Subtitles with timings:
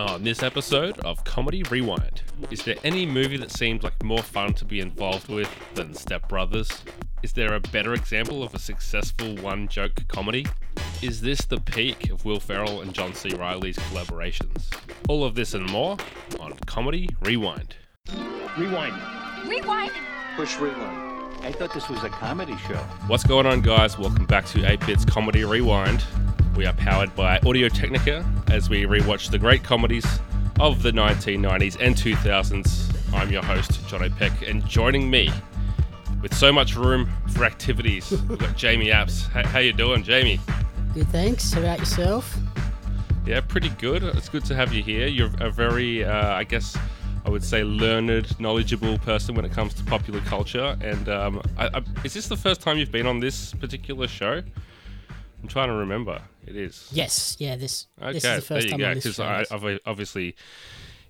[0.00, 4.22] Oh, on this episode of Comedy Rewind, is there any movie that seems like more
[4.22, 6.70] fun to be involved with than Step Brothers?
[7.22, 10.46] Is there a better example of a successful one joke comedy?
[11.02, 13.28] Is this the peak of Will Ferrell and John C.
[13.34, 14.74] Reilly's collaborations?
[15.06, 15.98] All of this and more
[16.40, 17.76] on Comedy Rewind.
[18.56, 18.94] Rewind.
[19.46, 19.92] Rewind.
[20.34, 21.44] Push rewind.
[21.44, 22.76] I thought this was a comedy show.
[23.06, 23.98] What's going on, guys?
[23.98, 26.02] Welcome back to 8 Bits Comedy Rewind.
[26.60, 30.04] We are powered by Audio Technica as we rewatch the great comedies
[30.60, 33.14] of the 1990s and 2000s.
[33.14, 35.30] I'm your host, John O'Peck, and joining me
[36.20, 39.26] with so much room for activities, we've got Jamie Apps.
[39.30, 40.38] How, how you doing, Jamie?
[40.92, 41.50] Good, thanks.
[41.50, 42.36] How about yourself?
[43.24, 44.02] Yeah, pretty good.
[44.02, 45.06] It's good to have you here.
[45.06, 46.76] You're a very, uh, I guess,
[47.24, 50.76] I would say, learned, knowledgeable person when it comes to popular culture.
[50.82, 54.42] And um, I, I, is this the first time you've been on this particular show?
[55.42, 56.20] I'm trying to remember.
[56.46, 56.88] It is.
[56.92, 57.56] Yes, yeah.
[57.56, 58.94] This Okay, this is the first there you time go.
[58.94, 59.20] Because.
[59.20, 60.36] I've obviously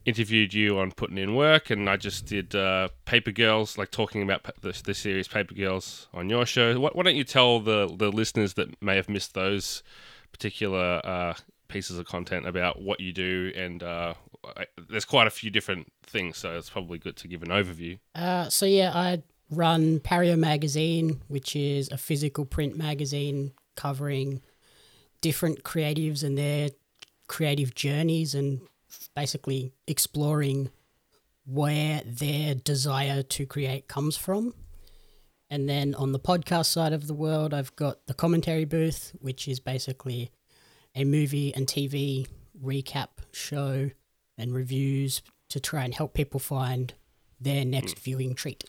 [0.04, 4.22] interviewed you on putting in work, and I just did uh, Paper Girls, like talking
[4.22, 6.78] about the, the series Paper Girls on your show.
[6.78, 9.82] Why, why don't you tell the the listeners that may have missed those
[10.32, 11.34] particular uh,
[11.68, 13.52] pieces of content about what you do?
[13.56, 14.14] And uh,
[14.56, 17.98] I, there's quite a few different things, so it's probably good to give an overview.
[18.14, 24.42] Uh, so yeah, I run Pario Magazine, which is a physical print magazine covering
[25.20, 26.70] different creatives and their
[27.28, 28.60] creative journeys and
[29.14, 30.70] basically exploring
[31.46, 34.54] where their desire to create comes from.
[35.48, 39.48] And then on the podcast side of the world, I've got the commentary booth, which
[39.48, 40.30] is basically
[40.94, 42.28] a movie and TV
[42.62, 43.90] recap show
[44.38, 46.94] and reviews to try and help people find
[47.40, 48.00] their next mm.
[48.00, 48.64] viewing treat.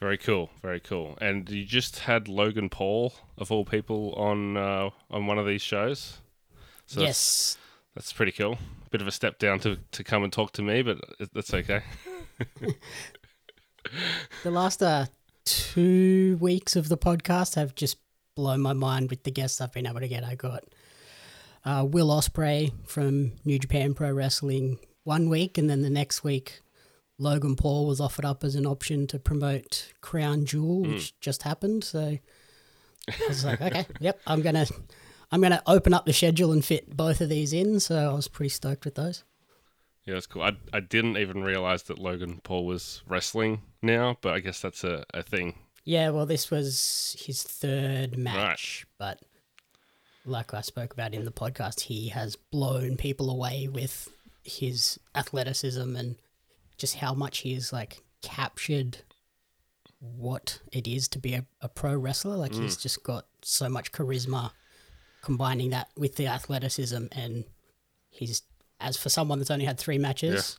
[0.00, 1.16] Very cool, very cool.
[1.20, 5.62] And you just had Logan Paul of all people on uh, on one of these
[5.62, 6.18] shows.
[6.86, 7.56] So that's- yes.
[7.94, 8.56] That's pretty cool.
[8.90, 10.98] Bit of a step down to, to come and talk to me, but
[11.34, 11.82] that's okay.
[14.42, 15.06] The last uh,
[15.44, 17.96] two weeks of the podcast have just
[18.36, 20.22] blown my mind with the guests I've been able to get.
[20.24, 20.64] I got
[21.64, 26.60] uh, Will Ospreay from New Japan Pro Wrestling one week, and then the next week,
[27.20, 30.92] Logan Paul was offered up as an option to promote Crown Jewel, hmm.
[30.92, 31.84] which just happened.
[31.84, 32.18] So
[33.08, 34.66] I was like, okay, yep, I'm gonna,
[35.30, 37.78] I'm gonna open up the schedule and fit both of these in.
[37.78, 39.22] So I was pretty stoked with those.
[40.06, 40.42] Yeah, that's cool.
[40.42, 44.82] I, I didn't even realize that Logan Paul was wrestling now, but I guess that's
[44.82, 45.54] a, a thing.
[45.84, 49.20] Yeah, well, this was his third match, but
[50.24, 54.08] like I spoke about in the podcast, he has blown people away with
[54.42, 56.16] his athleticism and
[56.80, 58.98] just how much he has like captured
[60.00, 62.36] what it is to be a, a pro wrestler.
[62.36, 62.80] Like he's mm.
[62.80, 64.52] just got so much charisma,
[65.22, 67.44] combining that with the athleticism, and
[68.08, 68.42] he's
[68.80, 70.58] as for someone that's only had three matches,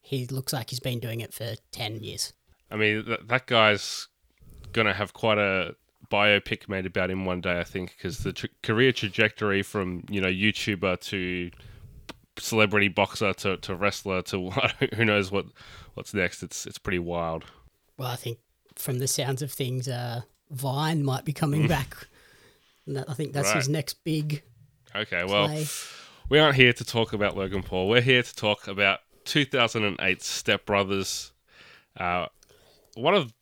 [0.00, 2.32] he looks like he's been doing it for ten years.
[2.70, 4.06] I mean, th- that guy's
[4.72, 5.74] going to have quite a
[6.12, 10.20] biopic made about him one day, I think, because the tra- career trajectory from, you
[10.20, 11.50] know, YouTuber to
[12.40, 14.50] celebrity boxer to, to wrestler to
[14.94, 15.46] who knows what
[15.94, 16.42] what's next.
[16.42, 17.44] It's it's pretty wild.
[17.96, 18.38] Well, I think
[18.76, 21.96] from the sounds of things, uh, Vine might be coming back.
[23.08, 24.42] I think that's his next big
[24.94, 25.54] Okay, well,
[26.28, 27.88] we aren't here to talk about Logan Paul.
[27.88, 31.32] We're here to talk about 2008 Step Brothers.
[31.96, 32.26] Uh,
[32.94, 33.32] one of,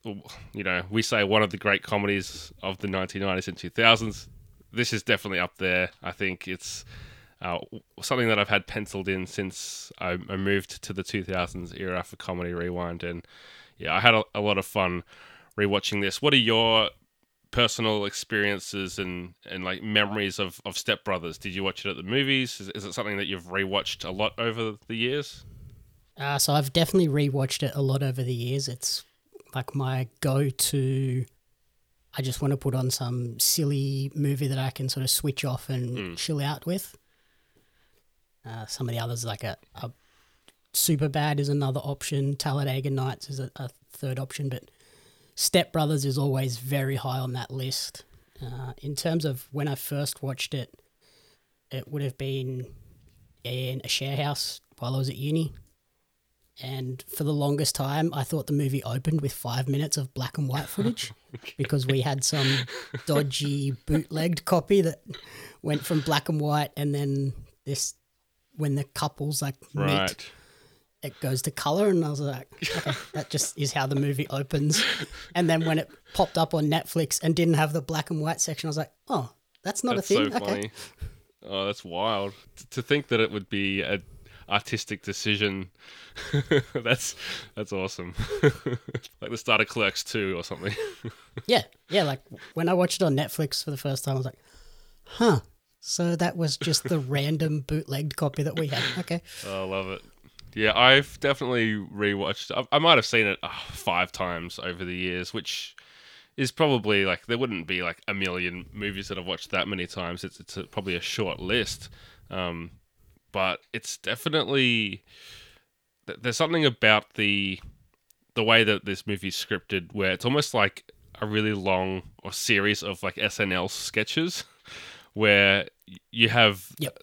[0.52, 4.28] you know, we say one of the great comedies of the 1990s and 2000s.
[4.72, 5.90] This is definitely up there.
[6.02, 6.84] I think it's
[7.42, 7.58] uh,
[8.00, 12.16] something that I've had penciled in since I, I moved to the 2000s era for
[12.16, 13.04] Comedy Rewind.
[13.04, 13.26] And
[13.76, 15.02] yeah, I had a, a lot of fun
[15.58, 16.22] rewatching this.
[16.22, 16.90] What are your
[17.50, 21.36] personal experiences and, and like memories of, of Step Brothers?
[21.38, 22.60] Did you watch it at the movies?
[22.60, 25.44] Is, is it something that you've rewatched a lot over the years?
[26.18, 28.68] Uh, so I've definitely rewatched it a lot over the years.
[28.68, 29.04] It's
[29.54, 31.26] like my go-to.
[32.16, 35.44] I just want to put on some silly movie that I can sort of switch
[35.44, 36.96] off and chill out with.
[38.46, 39.90] Uh, some of the others, like a, a
[40.72, 42.36] Superbad, is another option.
[42.36, 44.70] Talladega Nights is a, a third option, but
[45.34, 48.04] Step Brothers is always very high on that list.
[48.42, 50.72] Uh, in terms of when I first watched it,
[51.70, 52.66] it would have been
[53.42, 55.54] in a share house while I was at uni.
[56.62, 60.38] And for the longest time, I thought the movie opened with five minutes of black
[60.38, 61.12] and white footage
[61.58, 62.46] because we had some
[63.04, 65.02] dodgy bootlegged copy that
[65.60, 67.34] went from black and white, and then
[67.66, 67.94] this
[68.56, 70.30] when the couples like meet,
[71.02, 74.26] it goes to color, and I was like, okay, that just is how the movie
[74.28, 74.84] opens.
[75.34, 78.40] And then when it popped up on Netflix and didn't have the black and white
[78.40, 79.30] section, I was like, oh,
[79.62, 80.30] that's not That's a thing.
[80.30, 80.46] so okay.
[80.46, 80.70] funny.
[81.46, 82.32] Oh, that's wild.
[82.56, 84.00] T- to think that it would be a.
[84.48, 85.70] artistic decision.
[86.72, 87.16] that's
[87.56, 88.14] that's awesome.
[89.20, 90.72] like the start of Clerks two or something.
[91.46, 92.04] Yeah, yeah.
[92.04, 92.20] Like
[92.54, 94.38] when I watched it on Netflix for the first time, I was like,
[95.04, 95.40] "Huh."
[95.88, 98.82] So that was just the random bootlegged copy that we had.
[98.98, 99.22] Okay.
[99.46, 100.02] Oh, I love it.
[100.52, 102.50] Yeah, I've definitely rewatched.
[102.50, 105.76] I, I might have seen it uh, five times over the years, which
[106.36, 109.86] is probably like there wouldn't be like a million movies that I've watched that many
[109.86, 110.24] times.
[110.24, 111.88] It's it's a, probably a short list,
[112.30, 112.72] um,
[113.30, 115.04] but it's definitely
[116.08, 117.60] th- there's something about the
[118.34, 120.90] the way that this movie's scripted where it's almost like
[121.20, 124.42] a really long or series of like SNL sketches
[125.16, 125.66] where
[126.12, 126.98] you have Yep.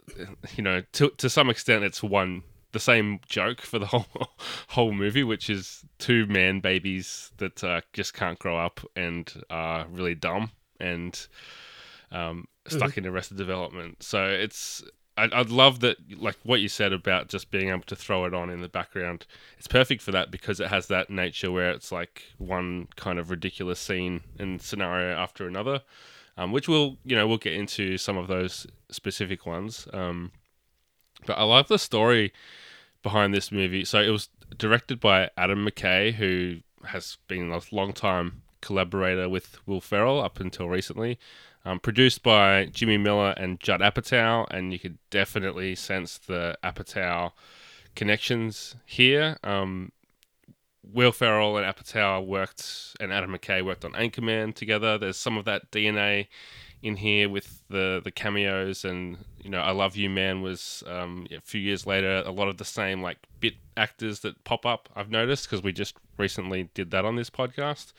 [0.56, 4.06] you know to to some extent it's one the same joke for the whole
[4.68, 9.88] whole movie which is two man babies that uh, just can't grow up and are
[9.89, 11.27] really dumb and
[12.12, 14.04] um, stuck in arrested development.
[14.04, 14.83] So it's
[15.18, 18.33] I'd, I'd love that like what you said about just being able to throw it
[18.36, 19.25] on in the background.
[19.57, 23.31] It's perfect for that because it has that nature where it's like one kind of
[23.31, 25.81] ridiculous scene and scenario after another
[26.38, 30.32] um, which we'll you know we'll get into some of those specific ones um,
[31.26, 32.34] but I love the story
[33.02, 33.86] behind this movie.
[33.86, 39.58] So it was directed by Adam McKay, who has been a long time collaborator with
[39.68, 41.20] Will Ferrell up until recently.
[41.66, 47.32] Um, produced by Jimmy Miller and Judd Apatow, and you could definitely sense the Apatow
[47.96, 49.38] connections here.
[49.46, 49.94] Um,
[50.84, 54.98] Will Ferrell and Apatow worked, and Adam McKay worked on Anchorman together.
[54.98, 56.28] There's some of that DNA
[56.82, 61.26] in here with the the cameos, and you know, I Love You Man was um,
[61.32, 62.22] a few years later.
[62.26, 64.90] A lot of the same like bit actors that pop up.
[64.96, 67.94] I've noticed because we just recently did that on this podcast.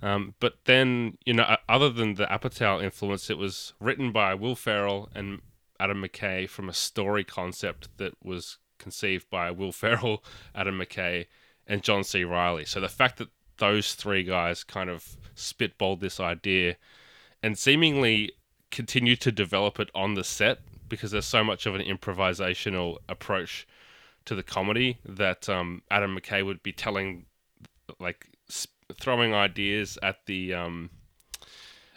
[0.00, 4.54] Um, but then, you know, other than the Apatow influence, it was written by Will
[4.54, 5.40] Ferrell and
[5.80, 10.24] Adam McKay from a story concept that was conceived by Will Ferrell,
[10.54, 11.26] Adam McKay,
[11.68, 12.24] and John C.
[12.24, 12.64] Reilly.
[12.64, 13.28] So the fact that
[13.58, 16.76] those three guys kind of spitballed this idea
[17.42, 18.32] and seemingly
[18.70, 23.66] continued to develop it on the set because there's so much of an improvisational approach
[24.24, 27.26] to the comedy that um, Adam McKay would be telling,
[27.98, 30.90] like, sp- throwing ideas at the um,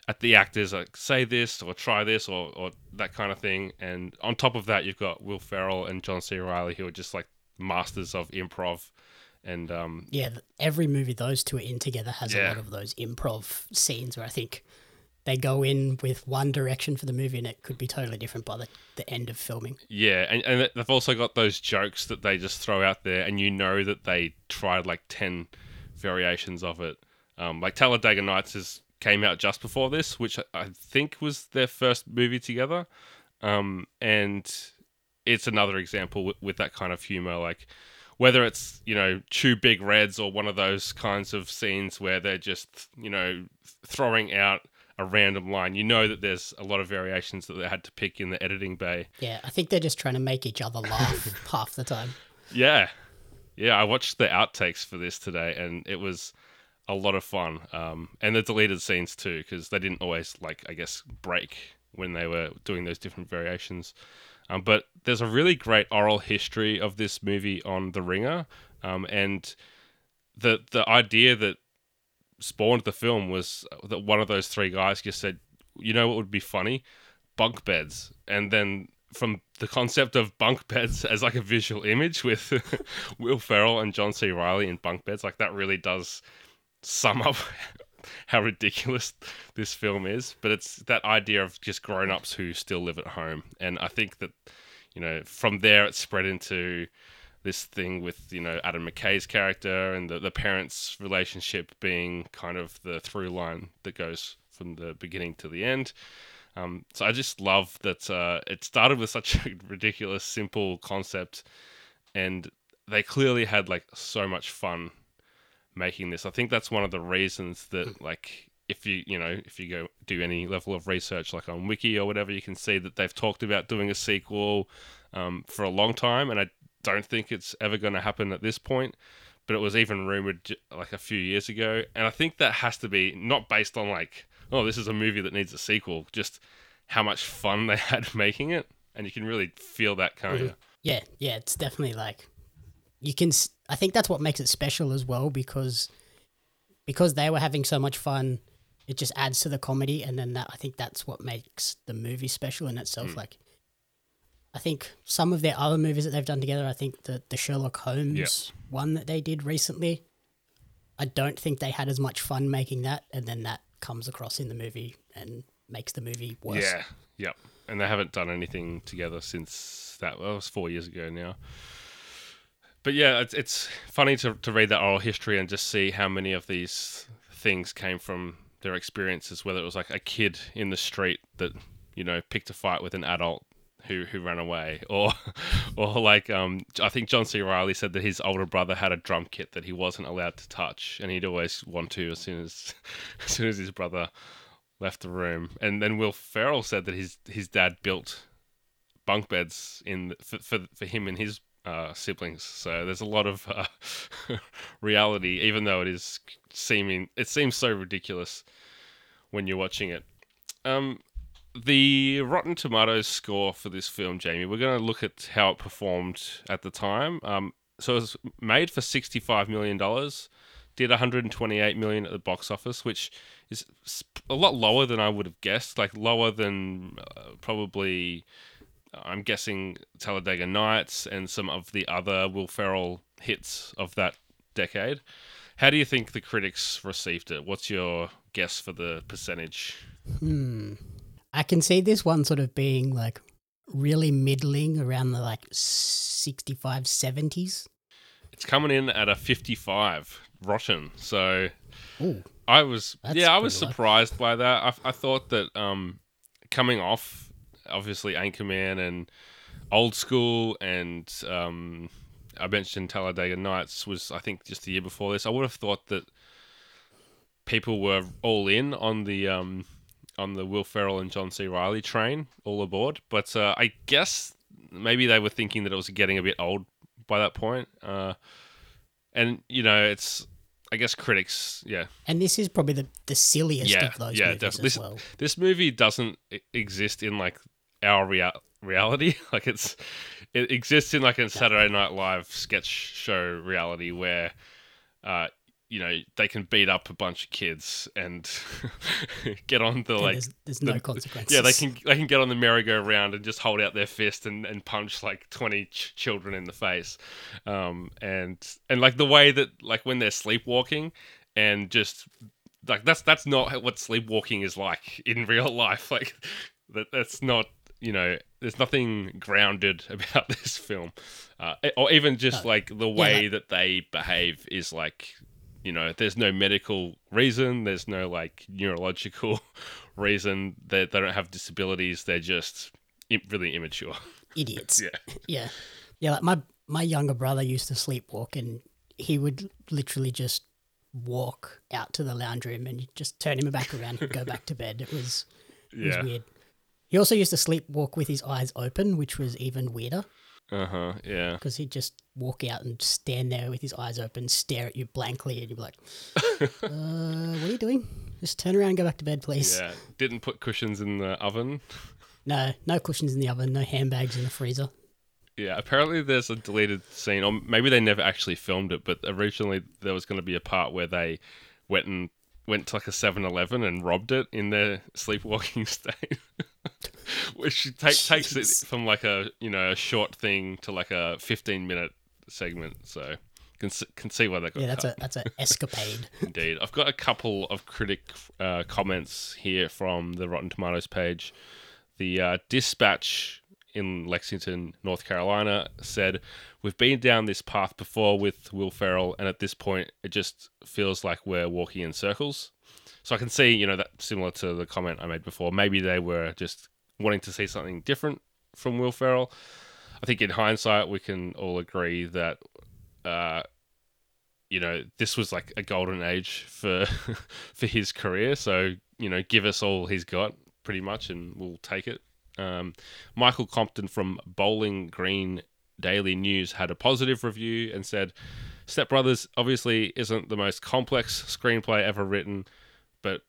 [0.07, 3.71] at the actors, like say this or try this or, or that kind of thing.
[3.79, 6.37] And on top of that, you've got Will Ferrell and John C.
[6.37, 7.27] Reilly, who are just like
[7.57, 8.91] masters of improv.
[9.43, 10.29] And um, Yeah,
[10.59, 14.25] every movie those two are in together has a lot of those improv scenes where
[14.25, 14.63] I think
[15.23, 18.45] they go in with one direction for the movie and it could be totally different
[18.45, 19.77] by the, the end of filming.
[19.87, 23.39] Yeah, and, and they've also got those jokes that they just throw out there, and
[23.39, 25.47] you know that they tried like 10
[25.95, 26.97] variations of it.
[27.37, 31.45] Um, like Talladega Nights is, came out just before this, which I- I think was
[31.47, 32.87] their first movie together.
[33.41, 34.51] Um, and
[35.25, 37.37] it's another example with, with that kind of humor.
[37.37, 37.67] Like,
[38.21, 42.19] whether it's, you know, Chew Big Reds or one of those kinds of scenes where
[42.19, 43.45] they're just, you know,
[43.83, 44.61] throwing out
[44.99, 47.91] a random line, you know that there's a lot of variations that they had to
[47.93, 49.07] pick in the editing bay.
[49.19, 52.11] Yeah, I think they're just trying to make each other laugh half the time.
[52.53, 52.89] Yeah.
[53.55, 56.31] Yeah, I watched the outtakes for this today and it was
[56.87, 57.61] a lot of fun.
[57.73, 61.57] Um, and the deleted scenes too, because they didn't always, like, I guess, break
[61.93, 63.95] when they were doing those different variations.
[64.51, 68.45] Um, but there's a really great oral history of this movie on The Ringer.
[68.83, 69.55] Um, and
[70.37, 71.57] the the idea that
[72.39, 75.39] spawned the film was that one of those three guys just said,
[75.79, 76.83] you know what would be funny?
[77.37, 78.11] Bunk beds.
[78.27, 82.53] And then from the concept of bunk beds as like a visual image with
[83.19, 84.31] Will Ferrell and John C.
[84.31, 86.21] Reilly in bunk beds, like that really does
[86.83, 87.37] sum up
[88.27, 89.13] how ridiculous
[89.55, 90.35] this film is.
[90.41, 93.43] But it's that idea of just grown ups who still live at home.
[93.59, 94.31] And I think that,
[94.93, 96.87] you know, from there it spread into
[97.43, 102.57] this thing with, you know, Adam McKay's character and the, the parents' relationship being kind
[102.57, 105.93] of the through line that goes from the beginning to the end.
[106.55, 111.43] Um, so I just love that uh, it started with such a ridiculous, simple concept,
[112.13, 112.49] and
[112.89, 114.91] they clearly had like so much fun
[115.75, 116.25] making this.
[116.25, 119.69] I think that's one of the reasons that like if you you know if you
[119.69, 122.95] go do any level of research like on Wiki or whatever, you can see that
[122.95, 124.69] they've talked about doing a sequel
[125.13, 126.49] um, for a long time, and I
[126.83, 128.95] don't think it's ever going to happen at this point.
[129.47, 132.77] But it was even rumored like a few years ago, and I think that has
[132.77, 136.07] to be not based on like oh this is a movie that needs a sequel,
[136.11, 136.39] just
[136.87, 140.55] how much fun they had making it, and you can really feel that kind of.
[140.83, 142.27] Yeah, yeah, it's definitely like
[143.01, 143.31] you can.
[143.71, 145.87] I think that's what makes it special as well because
[146.85, 148.39] because they were having so much fun.
[148.85, 151.93] It just adds to the comedy, and then that I think that's what makes the
[151.93, 153.11] movie special in itself.
[153.11, 153.17] Hmm.
[153.17, 153.37] Like,
[154.53, 157.37] I think some of their other movies that they've done together, I think the, the
[157.37, 160.03] Sherlock Holmes one that they did recently,
[160.99, 164.41] I don't think they had as much fun making that, and then that comes across
[164.41, 166.63] in the movie and makes the movie worse.
[166.63, 166.83] Yeah,
[167.17, 167.37] yep.
[167.69, 170.19] And they haven't done anything together since that.
[170.19, 171.37] Well, it was four years ago now.
[172.83, 176.09] But yeah, it's, it's funny to, to read that oral history and just see how
[176.09, 179.45] many of these things came from their experiences.
[179.45, 181.51] Whether it was like a kid in the street that
[181.95, 183.45] you know picked a fight with an adult
[183.87, 185.11] who who ran away, or
[185.75, 187.41] or like um, I think John C.
[187.41, 190.49] Reilly said that his older brother had a drum kit that he wasn't allowed to
[190.49, 192.73] touch, and he'd always want to as soon as
[193.25, 194.09] as soon as his brother
[194.79, 195.51] left the room.
[195.61, 198.23] And then Will Ferrell said that his his dad built
[199.05, 202.43] bunk beds in for, for for him and his uh, siblings.
[202.43, 204.37] So there's a lot of uh,
[204.81, 206.19] reality, even though it is
[206.53, 208.43] seeming it seems so ridiculous
[209.31, 210.03] when you're watching it.
[210.65, 210.99] Um,
[211.65, 215.57] the Rotten Tomatoes score for this film, Jamie, we're going to look at how it
[215.57, 217.19] performed at the time.
[217.23, 219.77] Um, so it was made for $65 million,
[220.75, 223.11] did 128 million at the box office, which
[223.49, 223.65] is
[224.29, 228.25] a lot lower than I would have guessed, like lower than uh, probably,
[228.93, 234.15] I'm guessing, Talladega Nights and some of the other Will Ferrell hits of that
[234.53, 235.01] decade.
[235.57, 237.45] How do you think the critics received it?
[237.45, 239.77] What's your guess for the percentage?
[240.19, 240.73] Hmm.
[241.33, 243.21] I can see this one sort of being like
[243.67, 247.67] really middling around the like 65, 70s.
[248.33, 250.91] It's coming in at a 55 rotten.
[250.95, 251.49] So
[252.01, 253.69] Ooh, I was yeah, I was low.
[253.69, 254.63] surprised by that.
[254.63, 255.99] I, I thought that um
[256.49, 257.30] coming off
[257.71, 259.11] obviously Anchorman and
[259.71, 261.89] Old School and um
[262.39, 265.25] I mentioned Talladega Nights was I think just the year before this.
[265.25, 266.05] I would have thought that
[267.45, 269.65] people were all in on the um
[270.17, 271.47] on the Will Ferrell and John C.
[271.47, 272.99] Reilly train, all aboard.
[273.09, 274.35] But uh, I guess
[274.71, 276.65] maybe they were thinking that it was getting a bit old
[277.07, 277.67] by that point.
[277.81, 278.13] Uh,
[279.13, 280.27] and you know, it's
[280.71, 284.27] I guess critics, yeah, and this is probably the, the silliest yeah, of those yeah,
[284.27, 284.97] movies as This, well.
[285.17, 286.17] this movie doesn't
[286.53, 287.37] exist in like
[287.83, 289.15] our rea- reality.
[289.33, 289.75] like it's
[290.33, 294.31] it exists in like a Saturday Night Live sketch show reality where,
[295.03, 295.27] uh,
[295.69, 298.29] you know, they can beat up a bunch of kids and
[299.47, 301.35] get on the like there's there's no consequences.
[301.35, 304.25] yeah, they can they can get on the merry-go-round and just hold out their fist
[304.25, 306.97] and, and punch like twenty ch- children in the face,
[307.45, 308.37] um, and
[308.69, 310.91] and like the way that like when they're sleepwalking
[311.35, 312.07] and just
[312.67, 315.89] like that's that's not what sleepwalking is like in real life.
[315.91, 316.15] Like
[316.73, 317.45] that that's not
[317.81, 320.91] you know there's nothing grounded about this film,
[321.39, 322.49] uh, or even just No.
[322.49, 325.09] like the way like- that they behave is like
[325.63, 329.39] you know there's no medical reason there's no like neurological
[329.95, 332.71] reason that they don't have disabilities they're just
[333.29, 333.93] really immature
[334.35, 334.81] idiots.
[334.81, 335.47] yeah Yeah.
[335.99, 338.61] Yeah, like my my younger brother used to sleepwalk and
[338.97, 340.43] he would literally just
[340.93, 344.45] walk out to the lounge room and just turn him back around and go back
[344.47, 344.81] to bed.
[344.81, 345.25] It was
[345.71, 346.23] it was yeah weird.
[346.91, 350.05] He also used to sleepwalk with his eyes open, which was even weirder
[350.51, 354.67] uh-huh yeah because he'd just walk out and stand there with his eyes open, stare
[354.67, 355.75] at you blankly, and you'd be like,
[356.41, 357.87] uh, "What are you doing?
[358.19, 361.11] Just turn around and go back to bed, please." yeah didn't put cushions in the
[361.23, 361.61] oven
[362.25, 364.69] No, no cushions in the oven, no handbags in the freezer.
[365.37, 369.61] yeah apparently there's a deleted scene or maybe they never actually filmed it but originally
[369.79, 371.17] there was going to be a part where they
[371.69, 372.09] went and
[372.47, 376.19] went to like a 7-eleven and robbed it in their sleepwalking state
[377.35, 381.17] which take, takes it from like a you know a short thing to like a
[381.19, 381.91] 15 minute
[382.27, 383.15] segment so
[383.61, 384.97] can, can see why that got Yeah, that's cut.
[384.97, 386.07] a that's an escapade.
[386.21, 386.57] Indeed.
[386.61, 391.31] I've got a couple of critic uh, comments here from the Rotten Tomatoes page.
[391.97, 396.21] The uh, Dispatch in Lexington, North Carolina said,
[396.63, 400.49] We've been down this path before with Will Ferrell, and at this point, it just
[400.65, 402.51] feels like we're walking in circles.
[403.03, 405.51] So I can see, you know, that similar to the comment I made before.
[405.51, 408.21] Maybe they were just wanting to see something different
[408.55, 409.31] from Will Ferrell.
[410.03, 412.37] I think in hindsight, we can all agree that
[413.05, 413.43] uh,
[414.51, 416.85] you know this was like a golden age for
[417.55, 421.57] for his career so you know give us all he's got pretty much and we'll
[421.63, 422.01] take it
[422.37, 422.73] um,
[423.15, 425.41] michael compton from bowling green
[425.79, 428.13] daily news had a positive review and said
[428.67, 432.45] step brothers obviously isn't the most complex screenplay ever written
[433.01, 433.21] but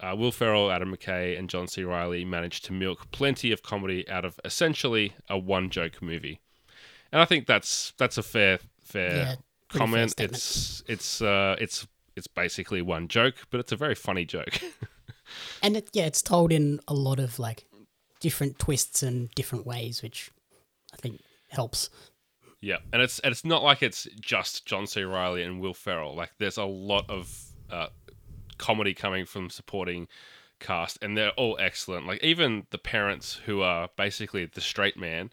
[0.00, 1.82] uh, Will Ferrell, Adam McKay, and John C.
[1.82, 6.40] Reilly managed to milk plenty of comedy out of essentially a one-joke movie,
[7.12, 9.34] and I think that's that's a fair fair Yeah,
[9.68, 10.14] pretty fair comment.
[10.18, 14.60] It's it's uh it's it's basically one joke, but it's a very funny joke.
[15.62, 17.66] And it, yeah, it's told in a lot of like
[18.20, 20.30] different twists and different ways, which
[20.92, 21.90] I think helps.
[22.60, 25.02] Yeah, and it's and it's not like it's just John C.
[25.02, 26.16] Reilly and Will Ferrell.
[26.16, 27.32] Like there's a lot of
[27.70, 27.88] uh,
[28.58, 30.08] comedy coming from supporting
[30.60, 32.06] cast, and they're all excellent.
[32.06, 35.30] Like even the parents who are basically the straight man,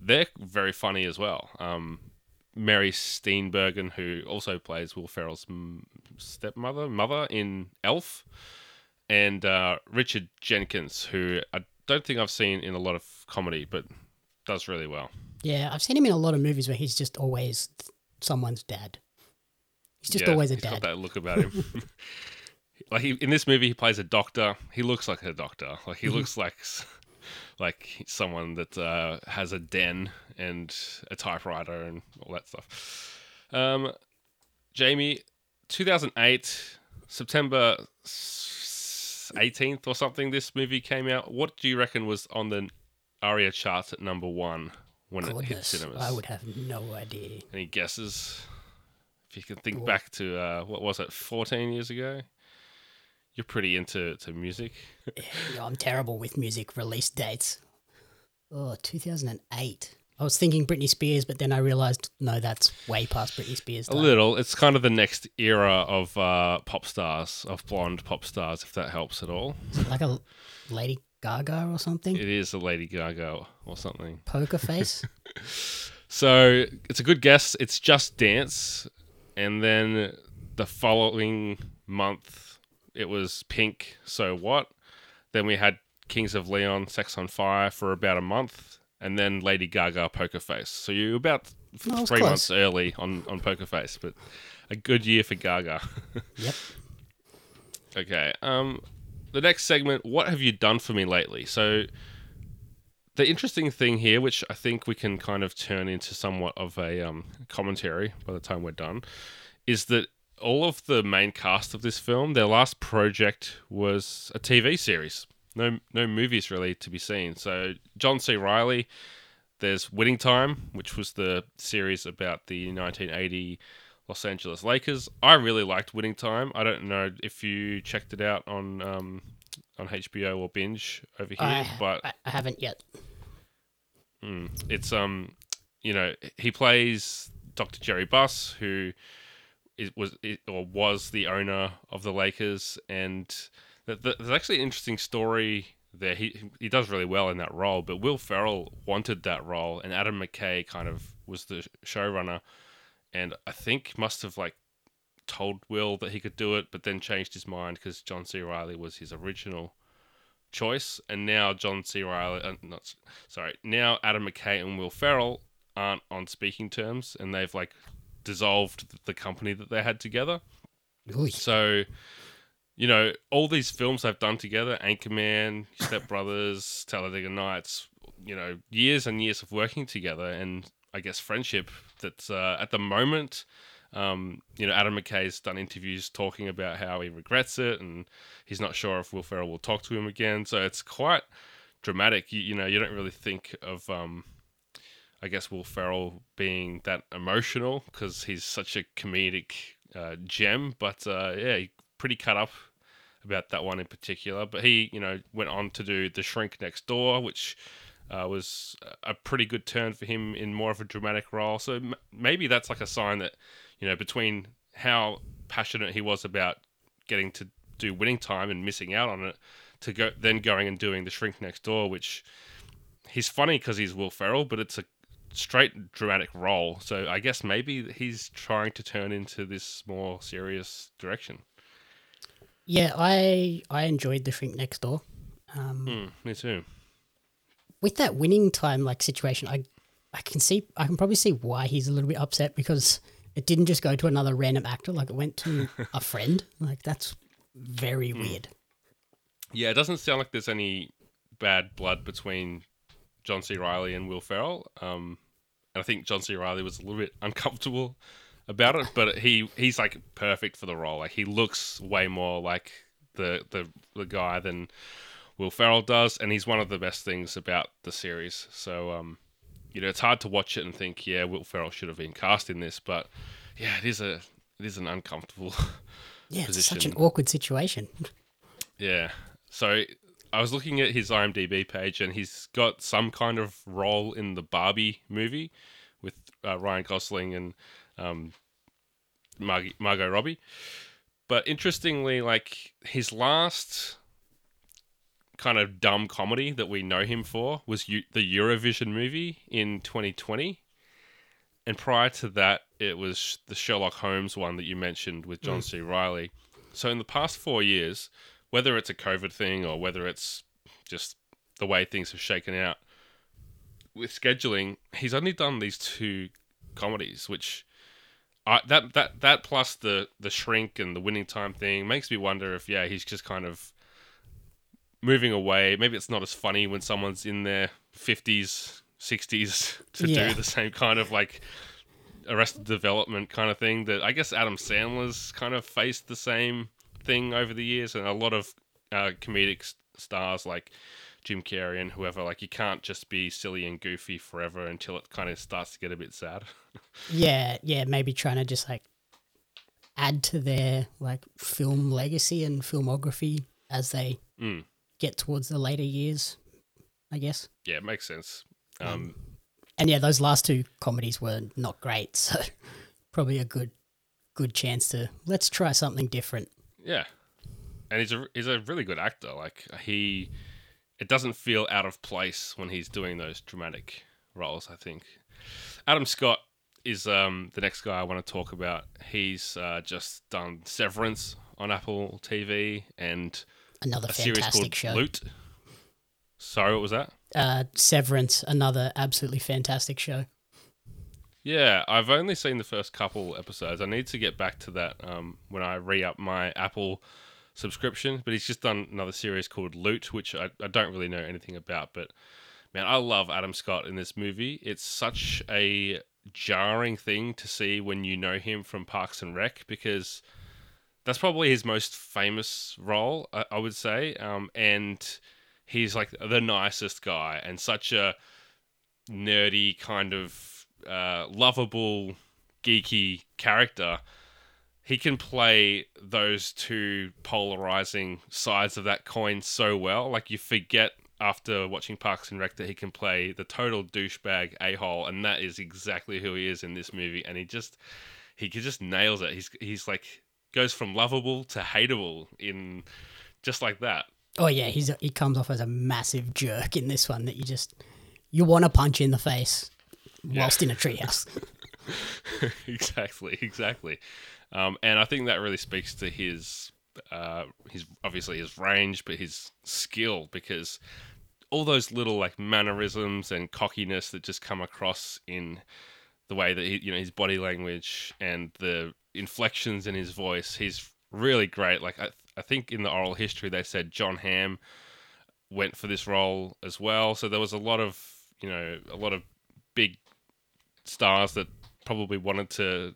[0.00, 1.50] they're very funny as well.
[1.58, 1.98] Um,
[2.54, 5.46] Mary Steenburgen, who also plays Will Ferrell's
[6.18, 8.24] stepmother, mother in Elf,
[9.08, 13.64] and uh, Richard Jenkins, who I don't think I've seen in a lot of comedy,
[13.64, 13.84] but
[14.46, 15.10] does really well.
[15.42, 17.68] Yeah, I've seen him in a lot of movies where he's just always
[18.20, 18.98] someone's dad.
[20.00, 20.82] He's just Yeah, always a dad.
[20.82, 21.64] that look about him.
[22.90, 24.56] like he, in this movie, he plays a doctor.
[24.72, 25.78] He looks like a doctor.
[25.86, 26.56] Like he looks like
[27.58, 30.74] like someone that uh, has a den and
[31.10, 33.18] a typewriter and all that stuff.
[33.52, 33.92] Um,
[34.72, 35.20] Jamie,
[35.68, 40.30] 2008, September 18th or something.
[40.30, 41.32] This movie came out.
[41.32, 42.68] What do you reckon was on the
[43.22, 44.72] ARIA charts at number one
[45.10, 46.00] when it hit Goodness, cinemas?
[46.02, 47.40] I would have no idea.
[47.52, 48.40] Any guesses?
[49.30, 52.20] If you can think Well- back to uh, what was it, fourteen years ago?
[53.34, 54.72] You're pretty into to music.
[55.60, 57.58] I'm terrible with music release dates.
[58.50, 59.94] Oh, 2008.
[60.18, 63.88] I was thinking Britney Spears, but then I realized no, that's way past Britney Spears.
[63.88, 64.36] A little.
[64.36, 68.72] It's kind of the next era of uh, pop stars, of blonde pop stars, if
[68.74, 69.56] that helps at all.
[69.88, 70.20] like a
[70.70, 72.14] Lady Gaga or something.
[72.14, 74.20] It is a Lady Gaga or something.
[74.24, 75.02] Poker face.
[76.14, 77.56] So it's a good guess.
[77.58, 78.86] It's Just Dance,
[79.34, 80.12] and then
[80.56, 82.51] the following month
[82.94, 83.96] it was Pink.
[84.04, 84.68] So what?
[85.32, 89.40] Then we had Kings of Leon, Sex on Fire for about a month, and then
[89.40, 90.68] Lady Gaga, Poker Face.
[90.68, 91.52] So you about
[91.90, 92.30] I was three close.
[92.30, 94.14] months early on on Poker Face, but
[94.70, 95.80] a good year for Gaga.
[96.36, 96.54] yep.
[97.96, 98.32] Okay.
[98.42, 98.80] Um,
[99.32, 100.04] the next segment.
[100.04, 101.44] What have you done for me lately?
[101.44, 101.84] So,
[103.16, 106.78] the interesting thing here, which I think we can kind of turn into somewhat of
[106.78, 109.02] a um, commentary by the time we're done,
[109.66, 110.06] is that
[110.42, 115.26] all of the main cast of this film, their last project was a TV series.
[115.54, 117.36] No, no movies really to be seen.
[117.36, 118.36] So, John C.
[118.36, 118.88] Reilly.
[119.60, 123.60] There's Winning Time, which was the series about the 1980
[124.08, 125.08] Los Angeles Lakers.
[125.22, 126.50] I really liked Winning Time.
[126.56, 129.22] I don't know if you checked it out on um,
[129.78, 132.82] on HBO or binge over here, I, but I, I haven't yet.
[134.24, 134.50] Mm.
[134.68, 135.36] It's um,
[135.82, 137.80] you know, he plays Dr.
[137.80, 138.92] Jerry Buss, who
[139.78, 143.28] is, was it, or was the owner of the Lakers, and
[143.86, 146.14] th- th- there's actually an interesting story there.
[146.14, 149.92] He he does really well in that role, but Will Ferrell wanted that role, and
[149.92, 152.40] Adam McKay kind of was the showrunner,
[153.12, 154.54] and I think must have like
[155.26, 158.40] told Will that he could do it, but then changed his mind because John C.
[158.40, 159.74] Reilly was his original
[160.50, 162.02] choice, and now John C.
[162.02, 162.94] Reilly, uh, not
[163.28, 165.42] sorry, now Adam McKay and Will Ferrell
[165.76, 167.74] aren't on speaking terms, and they've like
[168.24, 170.40] dissolved the company that they had together.
[171.30, 171.82] So,
[172.76, 177.88] you know, all these films they've done together, Anchorman, Step Brothers, Talladega Nights,
[178.24, 181.70] you know, years and years of working together, and I guess friendship.
[182.00, 183.44] That's uh, at the moment.
[183.94, 188.06] Um, you know, Adam McKay's done interviews talking about how he regrets it, and
[188.46, 190.46] he's not sure if Will Ferrell will talk to him again.
[190.46, 191.22] So it's quite
[191.82, 192.32] dramatic.
[192.32, 194.24] You, you know, you don't really think of, um,
[195.22, 199.52] I guess, Will Ferrell being that emotional because he's such a comedic
[199.94, 200.74] uh, gem.
[200.78, 201.60] But uh, yeah,
[201.98, 202.50] pretty cut up
[203.24, 204.46] about that one in particular.
[204.46, 207.56] But he, you know, went on to do The Shrink Next Door, which
[208.10, 211.58] uh, was a pretty good turn for him in more of a dramatic role.
[211.58, 213.34] So m- maybe that's like a sign that,
[213.78, 216.56] you know, between how passionate he was about
[217.06, 219.36] getting to do winning time and missing out on it,
[219.80, 222.24] to go then going and doing The Shrink Next Door, which
[223.08, 224.84] he's funny because he's Will Ferrell, but it's a
[225.34, 226.78] straight dramatic role.
[226.80, 231.40] So I guess maybe he's trying to turn into this more serious direction.
[232.64, 235.02] yeah, I I enjoyed the Shrink Next Door.
[235.54, 236.64] Um, Mm, me too.
[237.80, 239.64] with that winning time like situation, I
[240.12, 243.00] I can see I can probably see why he's a little bit upset because
[243.34, 246.44] it didn't just go to another random actor, like it went to a friend.
[246.60, 247.16] Like that's
[247.54, 248.48] very weird.
[249.52, 250.90] Yeah, it doesn't sound like there's any
[251.38, 252.62] bad blood between
[253.24, 253.56] John C.
[253.56, 254.70] Reilly and Will Ferrell.
[254.80, 255.18] Um,
[255.74, 256.34] and I think John C.
[256.36, 257.96] Reilly was a little bit uncomfortable
[258.48, 260.98] about it, but he he's like perfect for the role.
[260.98, 262.72] Like he looks way more like
[263.14, 264.68] the the the guy than
[265.38, 268.48] Will Ferrell does, and he's one of the best things about the series.
[268.50, 269.18] So um,
[269.72, 272.12] you know, it's hard to watch it and think, yeah, Will Ferrell should have been
[272.12, 273.08] cast in this, but
[273.56, 274.14] yeah, it is a
[274.58, 275.54] it is an uncomfortable
[276.32, 277.88] Yeah, it's such an awkward situation.
[278.78, 279.12] Yeah.
[279.48, 279.84] So
[280.32, 284.34] I was looking at his IMDb page, and he's got some kind of role in
[284.34, 285.52] the Barbie movie
[286.00, 286.14] with
[286.44, 287.54] uh, Ryan Gosling and
[287.98, 288.32] um,
[289.38, 290.40] Mar- Margot Robbie.
[291.28, 293.96] But interestingly, like his last
[295.36, 299.80] kind of dumb comedy that we know him for was U- the Eurovision movie in
[299.80, 300.60] 2020.
[301.66, 305.62] And prior to that, it was the Sherlock Holmes one that you mentioned with John
[305.62, 305.80] C.
[305.80, 306.30] Reilly.
[306.72, 308.10] So in the past four years,
[308.52, 310.44] whether it's a COVID thing or whether it's
[310.88, 311.16] just
[311.58, 312.76] the way things have shaken out
[313.94, 316.28] with scheduling, he's only done these two
[316.74, 317.66] comedies, which
[318.46, 322.16] I, that that that plus the the shrink and the winning time thing makes me
[322.16, 323.72] wonder if yeah he's just kind of
[325.02, 325.76] moving away.
[325.78, 330.28] Maybe it's not as funny when someone's in their fifties, sixties to Yeah.
[330.28, 331.40] do the same kind of like
[332.28, 333.84] Arrested Development kind of thing.
[333.86, 336.68] That I guess Adam Sandler's kind of faced the same
[337.04, 338.54] thing over the years, and a lot of
[338.90, 340.70] uh, comedic stars like
[341.24, 342.22] Jim Carrey and whoever.
[342.22, 345.78] Like you can't just be silly and goofy forever until it kind of starts to
[345.78, 346.44] get a bit sad.
[347.12, 348.82] Yeah, yeah, maybe trying to just like
[349.96, 354.64] add to their like film legacy and filmography as they Mm.
[354.98, 356.36] get towards the later years,
[357.10, 357.48] I guess.
[357.64, 358.44] Yeah, it makes sense.
[358.80, 359.14] Um,
[359.78, 362.40] And yeah, those last two comedies were not great, so
[363.12, 363.70] probably a good
[364.34, 366.50] good chance to let's try something different.
[366.84, 367.04] Yeah,
[367.90, 369.32] and he's a he's a really good actor.
[369.32, 370.30] Like he,
[370.98, 374.68] it doesn't feel out of place when he's doing those dramatic roles.
[374.70, 375.04] I think
[375.86, 376.38] Adam Scott
[376.84, 378.84] is um, the next guy I want to talk about.
[379.10, 383.44] He's uh, just done Severance on Apple TV and
[383.82, 384.92] Another a series fantastic called show.
[384.94, 385.20] Loot.
[386.38, 387.12] Sorry, what was that?
[387.34, 390.26] Uh, Severance, another absolutely fantastic show.
[391.42, 393.80] Yeah, I've only seen the first couple episodes.
[393.80, 397.02] I need to get back to that um, when I re up my Apple
[397.54, 398.22] subscription.
[398.24, 401.56] But he's just done another series called Loot, which I, I don't really know anything
[401.56, 401.90] about.
[401.94, 402.12] But
[402.72, 404.60] man, I love Adam Scott in this movie.
[404.62, 406.00] It's such a
[406.32, 410.22] jarring thing to see when you know him from Parks and Rec because
[411.04, 414.14] that's probably his most famous role, I, I would say.
[414.14, 415.18] Um, and
[415.66, 418.14] he's like the nicest guy and such a
[419.10, 420.30] nerdy kind of
[420.86, 422.14] uh, lovable,
[422.62, 423.98] geeky character.
[424.84, 430.10] He can play those two polarizing sides of that coin so well.
[430.10, 434.54] Like you forget after watching Parks and Rec that he can play the total douchebag
[434.60, 437.24] a hole, and that is exactly who he is in this movie.
[437.24, 437.78] And he just
[438.36, 439.32] he just nails it.
[439.32, 440.04] He's he's like
[440.52, 442.82] goes from lovable to hateable in
[443.42, 444.06] just like that.
[444.38, 447.44] Oh yeah, he's he comes off as a massive jerk in this one that you
[447.44, 447.74] just
[448.30, 449.70] you want to punch in the face
[450.24, 451.26] whilst in a treehouse.
[452.66, 453.98] exactly, exactly.
[454.52, 456.72] Um, and I think that really speaks to his,
[457.10, 460.78] uh, his obviously his range, but his skill because
[461.50, 465.60] all those little like mannerisms and cockiness that just come across in
[466.28, 470.56] the way that he, you know, his body language and the inflections in his voice.
[470.56, 471.82] He's really great.
[471.82, 474.58] Like I, I think in the oral history they said John Hamm
[475.50, 477.14] went for this role as well.
[477.14, 478.02] So there was a lot of
[478.40, 479.22] you know a lot of
[479.74, 479.98] big
[480.84, 481.48] stars that
[481.84, 482.94] probably wanted to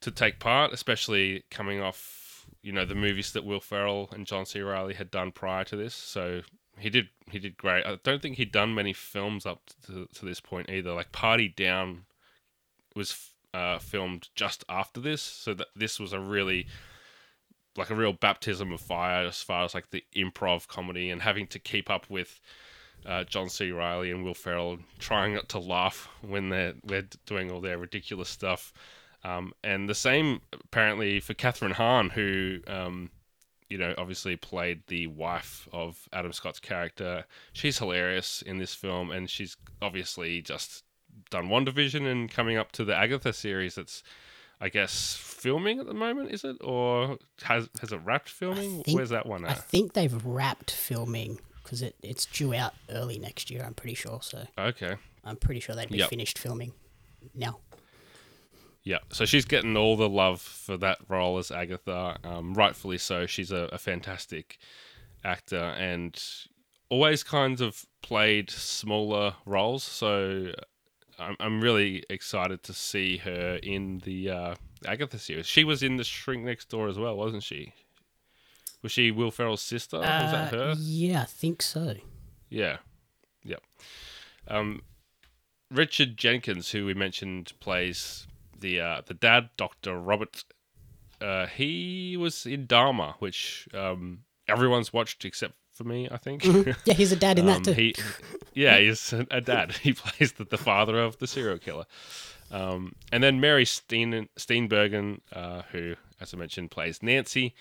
[0.00, 4.46] to take part, especially coming off you know the movies that Will Ferrell and John
[4.46, 4.60] C.
[4.60, 5.94] Reilly had done prior to this.
[5.94, 6.42] So
[6.78, 7.86] he did he did great.
[7.86, 10.92] I don't think he'd done many films up to, to this point either.
[10.92, 12.04] Like Party Down
[12.94, 16.66] was uh, filmed just after this, so that this was a really
[17.76, 21.46] like a real baptism of fire as far as like the improv comedy and having
[21.46, 22.38] to keep up with
[23.06, 23.70] uh, John C.
[23.70, 28.28] Reilly and Will Ferrell trying not to laugh when they're they're doing all their ridiculous
[28.28, 28.72] stuff.
[29.24, 33.10] Um, and the same apparently for Kathryn Hahn, who um,
[33.68, 37.24] you know obviously played the wife of Adam Scott's character.
[37.52, 40.84] She's hilarious in this film, and she's obviously just
[41.30, 43.74] done WandaVision and coming up to the Agatha series.
[43.76, 44.02] That's
[44.60, 48.82] I guess filming at the moment, is it, or has has it wrapped filming?
[48.84, 49.50] think- Where's that one at?
[49.50, 53.62] I think they've wrapped filming because it, it's due out early next year.
[53.64, 54.20] I'm pretty sure.
[54.22, 54.96] So Okay.
[55.24, 56.10] I'm pretty sure they'd be Yep.
[56.10, 56.72] finished filming
[57.34, 57.60] now.
[58.84, 63.26] Yeah, so she's getting all the love for that role as Agatha, um, rightfully so.
[63.26, 64.58] She's a, a fantastic
[65.22, 66.20] actor and
[66.88, 69.84] always kind of played smaller roles.
[69.84, 70.52] So
[71.16, 75.46] I'm, I'm really excited to see her in the uh, Agatha series.
[75.46, 77.72] She was in The Shrink Next Door as well, wasn't she?
[78.82, 79.98] Was she Will Ferrell's sister?
[79.98, 80.74] was that Uh, her?
[80.78, 81.94] Yeah, I think so.
[82.48, 82.78] Yeah.
[83.44, 83.62] Yep.
[84.48, 84.82] Um,
[85.70, 88.26] Richard Jenkins, who we mentioned, plays
[88.58, 90.44] the uh, the dad, Doctor Robert.
[91.20, 96.08] Uh, he was in Dahmer, which um, everyone's watched except for me.
[96.10, 96.44] I think.
[96.84, 97.72] Yeah, he's a dad in Um, that too.
[97.80, 97.94] he,
[98.54, 99.72] yeah, he's a dad.
[99.82, 101.86] He plays the, the father of the serial killer.
[102.50, 107.54] Um, and then Mary Steen, Steenburgen, uh, who, as I mentioned, plays Nancy.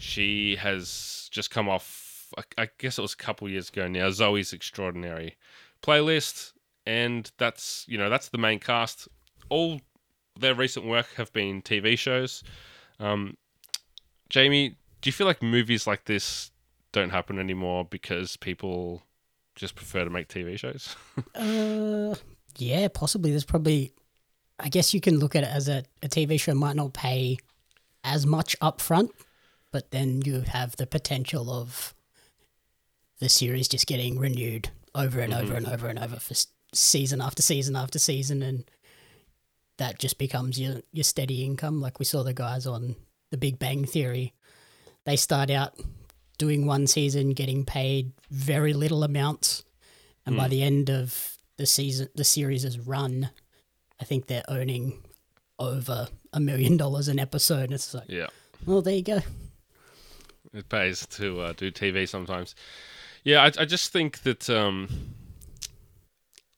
[0.00, 4.54] She has just come off, I, guess it was a couple years ago now, Zoey's
[4.54, 5.36] Extraordinary
[5.82, 6.52] playlist.
[6.86, 9.08] And that's, you know, that's the main cast.
[9.50, 9.78] All
[10.38, 12.42] their recent work have been TV shows.
[12.98, 13.36] Um,
[14.30, 14.70] Jamie,
[15.02, 16.50] do you feel like movies like this
[16.92, 19.02] don't happen anymore because people
[19.54, 20.96] just prefer to make TV shows?
[21.34, 22.14] Uh,
[22.56, 23.30] yeah, possibly.
[23.30, 23.92] There's probably,
[24.58, 27.36] I guess you can look at it as a, a TV show might not pay
[28.02, 29.10] as much upfront,
[29.72, 31.94] but then you have the potential of
[33.18, 35.56] the series just getting renewed over and over mm-hmm.
[35.56, 36.34] and over and over for
[36.72, 38.64] season after season after season, and
[39.78, 41.80] that just becomes your your steady income.
[41.80, 42.96] Like we saw the guys on
[43.30, 44.32] The Big Bang Theory,
[45.04, 45.74] they start out
[46.38, 49.62] doing one season, getting paid very little amounts,
[50.24, 50.50] and by mm.
[50.50, 53.30] the end of the season, the series' is run,
[54.00, 55.02] I think they're earning
[55.58, 57.70] over a million dollars an episode.
[57.70, 58.28] It's like, yeah.
[58.64, 59.20] well, there you go.
[60.52, 62.54] It pays to uh, do TV sometimes.
[63.22, 64.88] Yeah, I, I just think that um,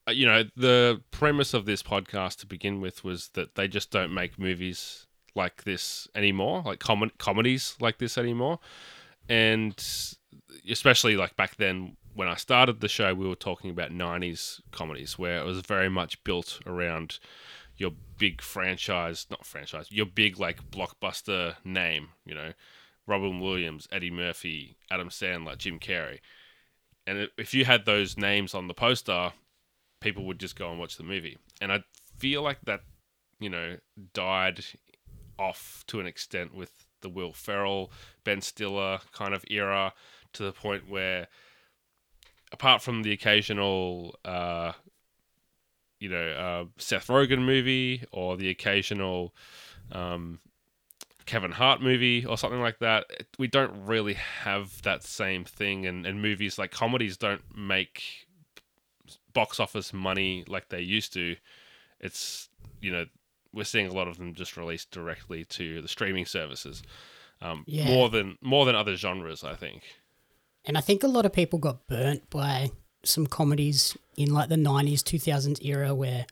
[0.09, 3.91] uh, you know the premise of this podcast to begin with was that they just
[3.91, 8.59] don't make movies like this anymore, like com- comedies like this anymore,
[9.29, 9.75] and
[10.71, 15.19] especially like back then when I started the show, we were talking about '90s comedies
[15.19, 17.19] where it was very much built around
[17.77, 22.53] your big franchise, not franchise, your big like blockbuster name, you know,
[23.07, 26.21] Robin Williams, Eddie Murphy, Adam Sandler, Jim Carrey.
[27.07, 29.33] And if you had those names on the poster,
[30.01, 31.39] people would just go and watch the movie.
[31.61, 31.83] And I
[32.19, 32.81] feel like that,
[33.41, 33.77] you know,
[34.15, 34.65] died
[35.39, 37.91] off to an extent with the Will Ferrell,
[38.25, 39.93] Ben Stiller kind of era
[40.35, 41.27] to the point where,
[42.53, 44.73] apart from the occasional, uh,
[45.99, 49.35] you know, uh, Seth Rogen movie or the occasional
[49.91, 50.39] um,
[51.27, 53.05] Kevin Hart movie or something like that,
[53.39, 55.87] we don't really have that same thing.
[55.87, 58.27] And, and movies like comedies don't make
[59.33, 61.37] box office money like they used to.
[62.01, 62.49] It's,
[62.81, 63.07] you know,
[63.53, 66.83] we're seeing a lot of them just released directly to the streaming services.
[67.41, 67.89] Um, Yeah.
[67.89, 69.83] More than more than other genres, I think.
[70.65, 72.71] And I think a lot of people got burnt by
[73.05, 76.25] some comedies in like the 90s, 2000s era where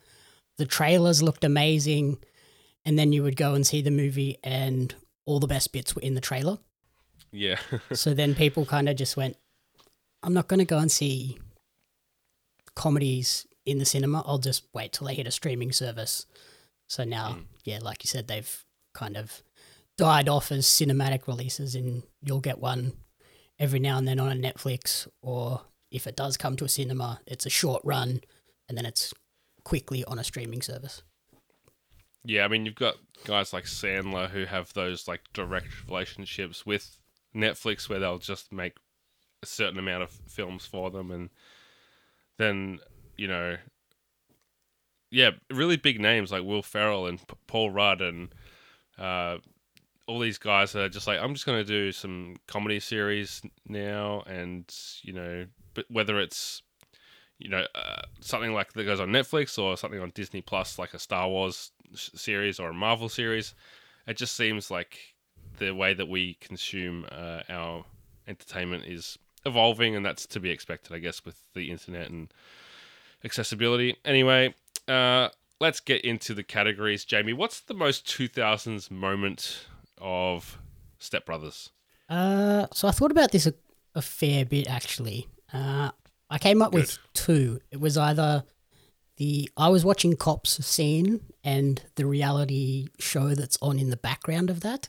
[0.57, 2.19] the trailers looked amazing
[2.85, 4.95] and then you would go and see the movie and
[5.27, 6.59] all the best bits were in the trailer.
[7.33, 7.59] Yeah,
[7.93, 9.37] so then people kind of just went,
[10.23, 11.39] I'm not going to go and see
[12.75, 14.23] comedies in the cinema.
[14.27, 16.27] I'll just wait till they hit a streaming service.
[16.89, 17.41] So now, hmm.
[17.65, 18.65] yeah, like you said, they've
[18.95, 19.43] kind of
[19.97, 22.93] died off as cinematic releases, and you'll get one
[23.59, 27.21] every now and then on a Netflix, or if it does come to a cinema,
[27.27, 28.23] it's a short run,
[28.69, 29.13] and then it's
[29.65, 31.03] quickly on a streaming service.
[32.25, 36.99] Yeah, I mean, you've got guys like Sandler who have those like direct relationships with
[37.35, 38.77] Netflix where they'll just make
[39.43, 41.31] a certain amount of films for them, and
[42.37, 42.81] then
[43.17, 43.57] you know,
[45.11, 48.35] yeah, really big names like Will Ferrell and P- Paul Rudd and
[48.99, 49.39] uh,
[50.07, 54.71] all these guys are just like, I'm just gonna do some comedy series now, and
[55.03, 56.63] you know, but whether it's
[57.39, 60.93] you know, uh, something like that goes on Netflix or something on Disney Plus, like
[60.93, 63.55] a Star Wars series or a Marvel series.
[64.07, 64.99] It just seems like
[65.59, 67.85] the way that we consume uh, our
[68.27, 72.33] entertainment is evolving, and that's to be expected, I guess, with the internet and
[73.25, 73.97] accessibility.
[74.05, 74.55] Anyway,
[74.89, 75.29] uh,
[75.61, 77.05] let's get into the categories.
[77.05, 79.67] Jamie, what's the most 2000s moment
[79.99, 80.59] of
[80.99, 81.71] Step Brothers?
[82.09, 83.55] Uh, so I thought about this a,
[83.95, 85.29] a fair bit actually.
[85.53, 85.91] Uh,
[86.29, 87.61] I came up with two.
[87.71, 88.45] It was either
[89.21, 94.49] the I was watching Cops scene and the reality show that's on in the background
[94.49, 94.89] of that,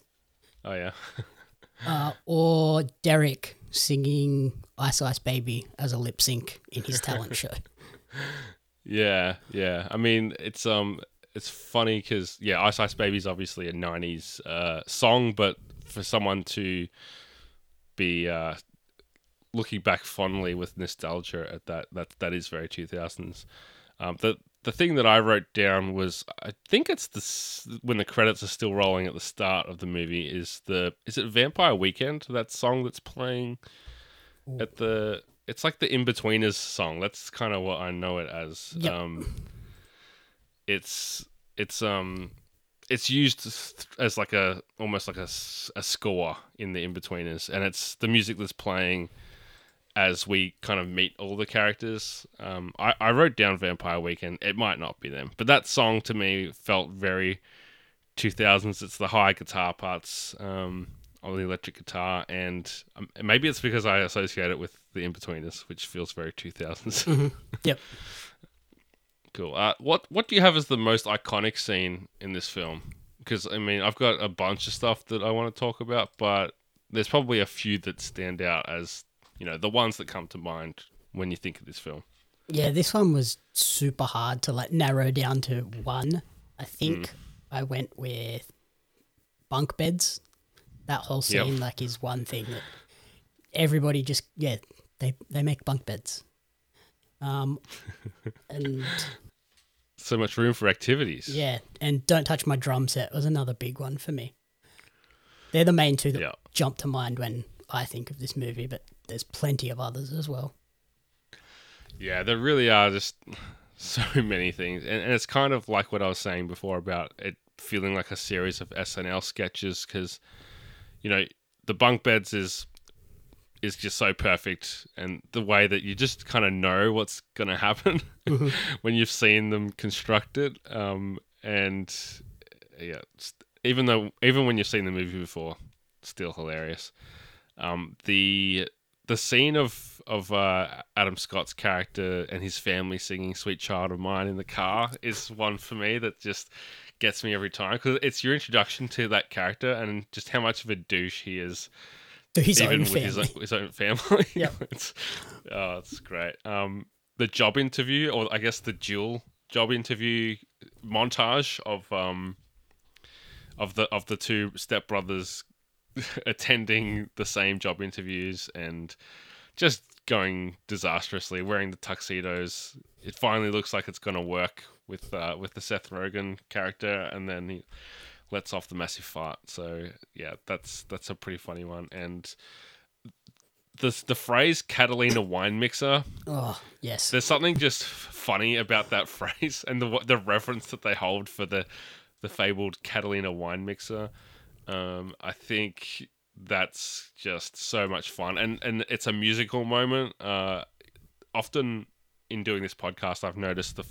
[0.63, 0.91] Oh, yeah.
[1.85, 7.53] uh, or Derek singing Ice Ice Baby as a lip sync in his talent show.
[8.83, 9.87] Yeah, yeah.
[9.91, 11.01] I mean, it's um,
[11.35, 16.01] it's funny because yeah, Ice Ice Baby is obviously a '90s uh, song, but for
[16.01, 16.87] someone to
[17.95, 18.55] be uh,
[19.53, 23.45] looking back fondly with nostalgia at that, that that is very 2000s.
[24.01, 28.05] Um, the the thing that I wrote down was I think it's the when the
[28.05, 31.75] credits are still rolling at the start of the movie is the is it Vampire
[31.75, 33.57] Weekend that song that's playing
[34.59, 36.99] at the it's like the Inbetweeners song.
[36.99, 38.73] That's kind of what I know it as.
[38.77, 38.93] Yep.
[38.93, 39.35] Um,
[40.67, 41.25] it's
[41.57, 42.31] it's um
[42.89, 43.45] it's used
[43.99, 45.23] as- like a almost like a,
[45.75, 49.09] a score in the Inbetweeners, and it's the music that's playing
[49.95, 52.25] as we kind of meet all the characters.
[52.39, 54.37] Um, I, I wrote down Vampire Weekend.
[54.41, 57.39] It might not be them, but that song to me felt very
[58.17, 58.81] 2000s.
[58.81, 60.87] It's the high guitar parts um,
[61.23, 65.61] on the electric guitar, and um, maybe it's because I associate it with the Inbetweeners,
[65.61, 67.31] which feels very 2000s.
[67.63, 67.79] Yep.
[69.33, 69.55] Cool.
[69.55, 72.81] Uh, what what do you have as the most iconic scene in this film?
[73.19, 76.09] Because I mean, I've got a bunch of stuff that I want to talk about,
[76.17, 76.53] but
[76.89, 79.05] there's probably a few that stand out as
[79.41, 82.03] you know the ones that come to mind when you think of this film.
[82.47, 86.21] Yeah, this one was super hard to like narrow down to one.
[86.59, 87.09] I think
[87.49, 88.51] I went with
[89.49, 90.21] bunk beds.
[90.85, 91.45] That whole Yep.
[91.45, 92.61] scene like is one thing that
[93.51, 94.57] everybody just yeah
[94.99, 96.23] they they make bunk beds.
[97.19, 97.57] Um,
[98.49, 98.85] and
[99.97, 101.27] So much room for activities.
[101.29, 104.35] yeah, and don't touch my drum set was another big one for me.
[105.51, 106.31] They're the main two that Yeah.
[106.53, 110.27] jump to mind when I think of this movie, but there's plenty of others as
[110.27, 110.55] well.
[111.99, 113.15] Yeah, there really are just
[113.75, 117.13] so many things, and, and it's kind of like what I was saying before about
[117.19, 120.19] it feeling like a series of SNL sketches because,
[121.01, 121.23] you know,
[121.67, 122.65] the bunk beds is
[123.61, 127.57] is just so perfect, and the way that you just kind of know what's gonna
[127.57, 128.01] happen
[128.81, 131.95] when you've seen them constructed, um, and
[132.79, 133.01] yeah,
[133.63, 135.57] even though even when you've seen the movie before,
[136.01, 136.91] still hilarious.
[137.57, 138.67] Um, the
[139.11, 143.99] the scene of of uh, Adam Scott's character and his family singing "Sweet Child of
[143.99, 146.49] Mine" in the car is one for me that just
[146.99, 150.63] gets me every time because it's your introduction to that character and just how much
[150.63, 151.69] of a douche he is,
[152.35, 153.03] To his even own with family.
[153.05, 154.25] his own, his own family.
[154.33, 154.53] Yep.
[154.71, 154.93] it's,
[155.51, 156.35] oh, it's great.
[156.45, 156.85] Um,
[157.17, 160.37] the job interview, or I guess the dual job interview
[160.85, 162.37] montage of um
[163.57, 165.43] of the of the two stepbrothers
[166.25, 168.95] attending the same job interviews and
[169.55, 172.77] just going disastrously, wearing the tuxedos.
[173.03, 177.09] It finally looks like it's going to work with uh, with the Seth Rogen character,
[177.11, 177.63] and then he
[178.31, 179.39] lets off the massive fart.
[179.47, 181.87] So yeah, that's that's a pretty funny one.
[181.91, 182.33] And
[183.79, 189.63] the the phrase Catalina wine mixer oh yes, there's something just funny about that phrase
[189.67, 191.65] and the the reference that they hold for the
[192.21, 194.09] the fabled Catalina wine mixer.
[194.67, 200.13] Um, I think that's just so much fun, and and it's a musical moment.
[200.19, 200.63] Uh,
[201.33, 201.85] often
[202.29, 203.85] in doing this podcast, I've noticed the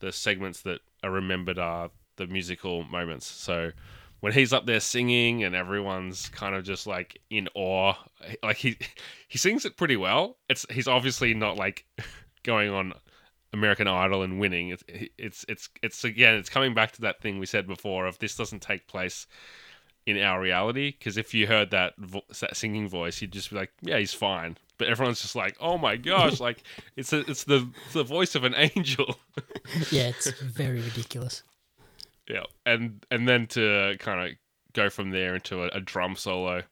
[0.00, 3.26] the segments that are remembered are the musical moments.
[3.26, 3.72] So
[4.20, 7.94] when he's up there singing and everyone's kind of just like in awe,
[8.42, 8.78] like he
[9.28, 10.38] he sings it pretty well.
[10.48, 11.84] It's he's obviously not like
[12.42, 12.94] going on
[13.52, 14.70] American Idol and winning.
[14.70, 14.84] It's
[15.18, 18.36] it's it's it's again it's coming back to that thing we said before of this
[18.36, 19.26] doesn't take place
[20.06, 23.56] in our reality because if you heard that vo- that singing voice, you'd just be
[23.56, 24.56] like, yeah, he's fine.
[24.78, 26.62] But everyone's just like, oh my gosh, like
[26.96, 29.18] it's a, it's the it's the voice of an angel.
[29.90, 31.42] yeah, it's very ridiculous.
[32.28, 34.36] Yeah, and and then to kind of
[34.72, 36.62] go from there into a, a drum solo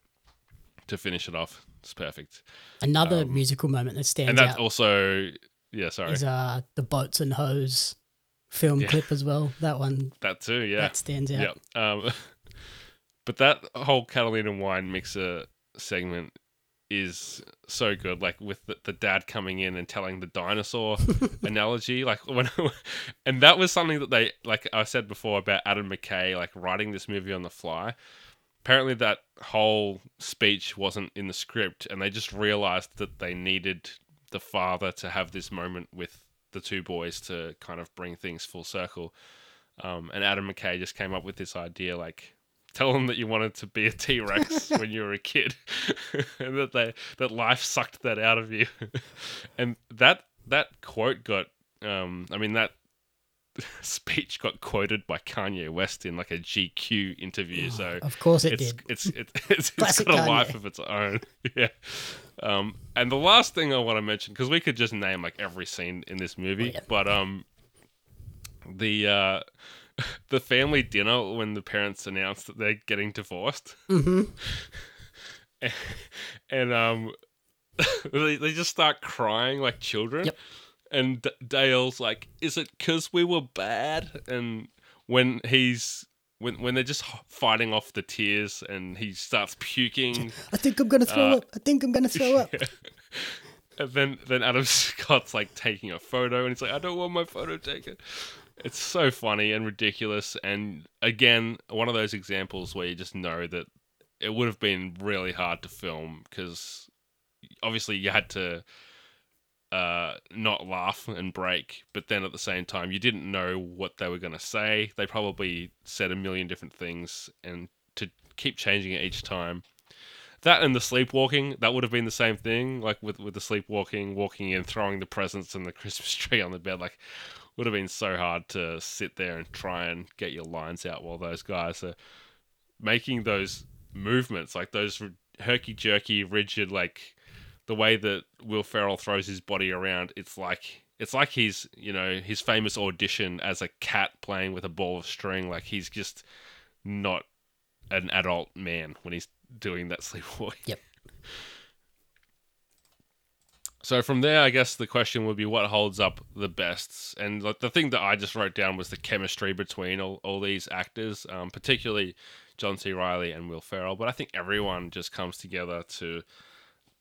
[0.87, 1.65] to finish it off.
[1.81, 2.41] It's perfect.
[2.81, 5.29] Another musical moment that stands Um, And that's out also
[5.71, 6.13] yeah, sorry.
[6.13, 7.95] is uh the Boats 'N Hoes
[8.49, 8.87] film Yeah.
[8.87, 9.51] clip as well.
[9.61, 10.81] That one that too, yeah.
[10.81, 11.57] that stands out.
[11.75, 11.91] Yeah.
[11.91, 12.11] Um,
[13.25, 15.45] but that whole Catalina wine mixer
[15.77, 16.33] segment
[16.89, 18.21] is so good.
[18.21, 20.97] Like with the, the dad coming in and telling the dinosaur
[21.43, 22.49] analogy, like when,
[23.25, 26.91] and that was something that they, like I said before about Adam McKay, like writing
[26.91, 27.95] this movie on the fly.
[28.61, 33.91] Apparently, that whole speech wasn't in the script, and they just realized that they needed
[34.31, 38.43] the father to have this moment with the two boys to kind of bring things
[38.43, 39.13] full circle.
[39.83, 42.34] Um, and Adam McKay just came up with this idea like,
[42.75, 45.55] tell them that you wanted to be a T Rex when you were a kid,
[46.39, 48.67] and that they that life sucked that out of you.
[49.57, 51.47] and that that quote got,
[51.81, 52.71] um, I mean that
[53.81, 57.69] speech got quoted by Kanye West in like a GQ interview.
[57.69, 58.83] So Of course it it's, did.
[58.89, 61.21] it's it's it's it's got a life of its own.
[61.55, 61.69] yeah.
[62.43, 65.35] Um, and the last thing I want to mention because we could just name like
[65.39, 66.81] every scene in this movie, yeah.
[66.89, 67.45] but um,
[68.69, 69.39] the uh,
[70.29, 74.23] the family dinner when the parents announce that they're getting divorced, hmm
[76.49, 77.11] and um,
[78.11, 80.25] they they just start crying like children.
[80.25, 80.37] Yep.
[80.91, 84.67] And D- Dale's like, "Is it because we were bad?" And
[85.07, 86.05] when he's
[86.39, 90.87] when when they're just fighting off the tears, and he starts puking, I think I'm
[90.87, 91.45] gonna throw Uh, up.
[91.55, 92.53] I think I'm gonna throw up.
[93.79, 97.13] and then then Adam Scott's like taking a photo, and he's like, "I don't want
[97.13, 97.97] my photo taken."
[98.63, 103.47] It's so funny and ridiculous, and again, one of those examples where you just know
[103.47, 103.65] that
[104.19, 106.89] it would have been really hard to film because
[107.61, 108.63] obviously you had to
[109.71, 113.97] uh, not laugh and break, but then at the same time you didn't know what
[113.97, 114.91] they were going to say.
[114.95, 119.63] They probably said a million different things, and to keep changing it each time.
[120.43, 122.79] That and the sleepwalking, that would have been the same thing.
[122.79, 126.51] Like with with the sleepwalking, walking in, throwing the presents and the Christmas tree on
[126.51, 126.79] the bed.
[126.79, 126.97] Like
[127.57, 131.03] would have been so hard to sit there and try and get your lines out
[131.03, 131.95] while those guys are
[132.81, 135.01] making those movements, like those
[135.39, 137.15] herky jerky, rigid, like
[137.67, 140.13] the way that Will Ferrell throws his body around.
[140.15, 144.65] It's like it's like he's you know his famous audition as a cat playing with
[144.65, 145.49] a ball of string.
[145.49, 146.23] Like he's just
[146.83, 147.23] not
[147.91, 149.27] an adult man when he's
[149.59, 150.61] doing that sleepwalking.
[150.65, 150.79] Yep.
[153.85, 157.43] So from there, I guess the question would be what holds up the best, and
[157.43, 160.67] like the thing that I just wrote down was the chemistry between all, all these
[160.71, 162.15] actors, um, particularly
[162.57, 162.93] John C.
[162.93, 163.95] Reilly and Will Ferrell.
[163.95, 166.23] But I think everyone just comes together to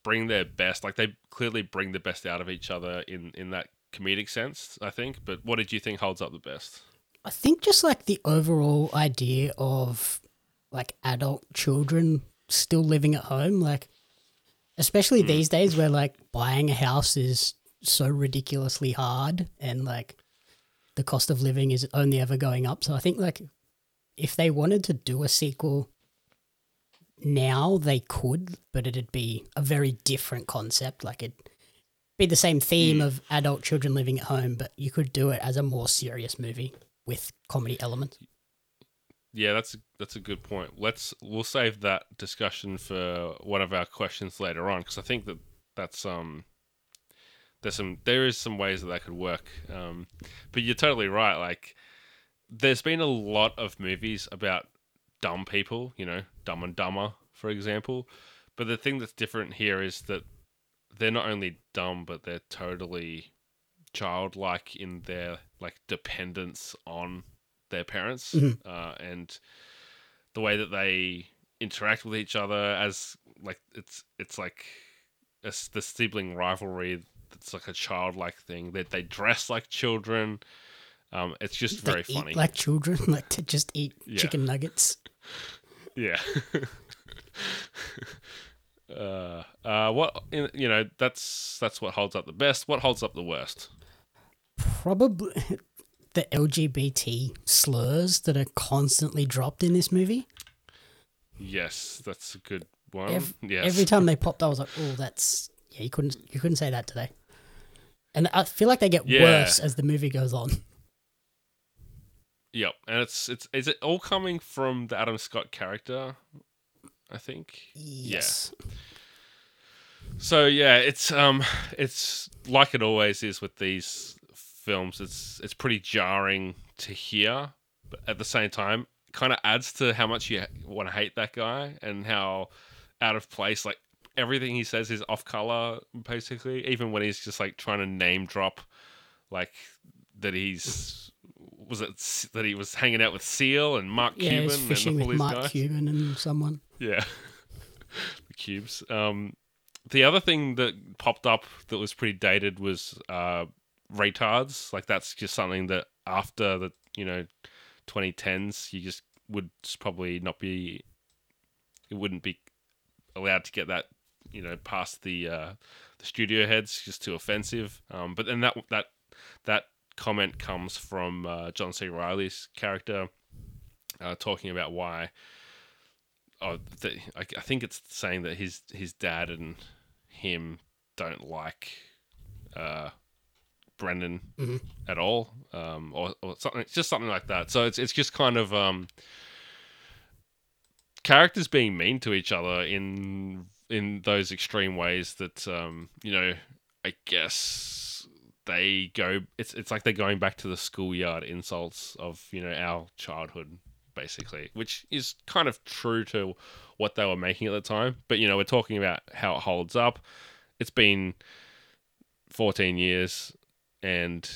[0.02, 0.84] bring their best.
[0.84, 4.78] Like they clearly bring the best out of each other in in that comedic sense.
[4.82, 5.24] I think.
[5.24, 6.82] But what did you think holds up the best?
[7.24, 10.20] I think just like the overall idea of
[10.70, 12.20] like adult children
[12.50, 13.88] still living at home, like
[14.78, 15.28] especially Hmm.
[15.28, 20.16] these days where like buying a house is so ridiculously hard and like
[20.96, 22.84] the cost of living is only ever going up.
[22.84, 23.42] So I think like
[24.16, 25.90] if they wanted to do a sequel
[27.24, 31.04] now they could, but it'd be a very different concept.
[31.04, 31.50] Like it'd
[32.18, 35.40] be the same theme of adult children living at home, but you could do it
[35.42, 36.74] as a more serious movie
[37.06, 38.18] with comedy elements.
[39.36, 40.74] Yeah, that's a, that's a good point.
[40.78, 45.26] Let's we'll save that discussion for one of our questions later on because I think
[45.26, 45.38] that
[45.74, 46.44] that's um
[47.60, 49.44] there's some there is some ways that that could work.
[49.72, 50.06] Um,
[50.52, 51.36] but you're totally right.
[51.36, 51.74] Like
[52.48, 54.68] there's been a lot of movies about
[55.20, 58.08] dumb people, you know, Dumb and Dumber, for example.
[58.54, 60.22] But the thing that's different here is that
[60.96, 63.32] they're not only dumb, but they're totally
[63.92, 67.24] childlike in their like dependence on
[67.74, 68.58] their parents Mhm.
[68.64, 69.38] uh, and
[70.34, 71.26] the way that they
[71.60, 74.64] interact with each other as like it's it's like
[75.44, 80.40] a the sibling rivalry that's like a childlike thing that they dress like children
[81.12, 84.20] um, it's just They very funny like children, like to just eat Yeah.
[84.20, 84.96] chicken nuggets.
[85.96, 86.18] Yeah.
[88.90, 90.84] uh, uh, what you know?
[90.98, 92.66] That's that's what holds up the best.
[92.66, 93.68] What holds up the worst?
[94.58, 95.32] Probably
[96.14, 100.26] the LGBT slurs that are constantly dropped in this movie.
[101.38, 103.22] Yes, that's a good one.
[103.42, 103.66] Yes.
[103.66, 106.70] Every time they popped, I was like, "Oh, that's yeah." You couldn't you couldn't say
[106.70, 107.10] that today.
[108.14, 109.22] And I feel like they get Yeah.
[109.22, 110.50] worse as the movie goes on.
[112.52, 116.16] Yep, and it's it's is it all coming from the Adam Scott character?
[117.10, 117.60] I think.
[117.74, 118.54] Yes.
[120.18, 121.42] So yeah, it's um,
[121.76, 124.16] it's like it always is with these
[124.64, 125.00] films.
[125.00, 127.50] It's it's pretty jarring to hear,
[127.90, 131.14] but at the same time, kind of adds to how much you want to hate
[131.16, 132.48] that guy and how
[133.00, 133.64] out of place.
[133.64, 133.78] Like
[134.16, 136.66] everything he says is off color, basically.
[136.66, 138.60] Even when he's just like trying to name drop,
[139.30, 139.52] like
[140.20, 141.10] that he's
[141.68, 141.96] was it
[142.32, 145.18] that he was hanging out with Seal and Mark Yeah, Cuban he's fishing and with
[145.18, 145.50] Mark guys.
[145.50, 146.60] Cuban and someone.
[146.78, 147.04] Yeah.
[148.28, 148.82] the cubes.
[148.90, 149.34] Um,
[149.90, 153.46] the other thing that popped up that was pretty dated was uh,
[153.92, 154.72] retards.
[154.72, 157.26] Like that's just something that after the you know
[157.86, 160.84] 2010s, you just would probably not be.
[161.90, 162.40] It wouldn't be
[163.14, 163.86] allowed to get that
[164.30, 165.52] you know past the uh,
[165.98, 167.82] the studio heads, just too offensive.
[167.90, 168.86] Um, but then that that
[169.44, 169.64] that
[169.96, 171.88] comment comes from uh, John C.
[171.88, 173.08] Reilly's character.
[174.00, 175.10] Uh, talking about why
[176.44, 179.56] oh, the, I, I think it's saying that his his dad and
[180.08, 180.60] him
[180.96, 181.72] don't like
[182.56, 182.90] uh,
[183.78, 184.60] Brennan Mhm.
[184.88, 186.60] at all, um, or, or something.
[186.60, 187.50] It's just something like that.
[187.50, 188.88] So it's it's just kind of um,
[191.02, 196.34] characters being mean to each other in in those extreme ways that um, you know.
[196.86, 198.06] I guess
[198.44, 199.20] they go.
[199.38, 203.56] It's it's like they're going back to the schoolyard insults of you know our childhood
[203.94, 206.34] basically, which is kind of true to
[206.76, 207.96] what they were making at the time.
[208.06, 209.98] But you know, we're talking about how it holds up.
[210.60, 211.14] It's been
[212.28, 213.32] 14 years,
[213.84, 214.28] and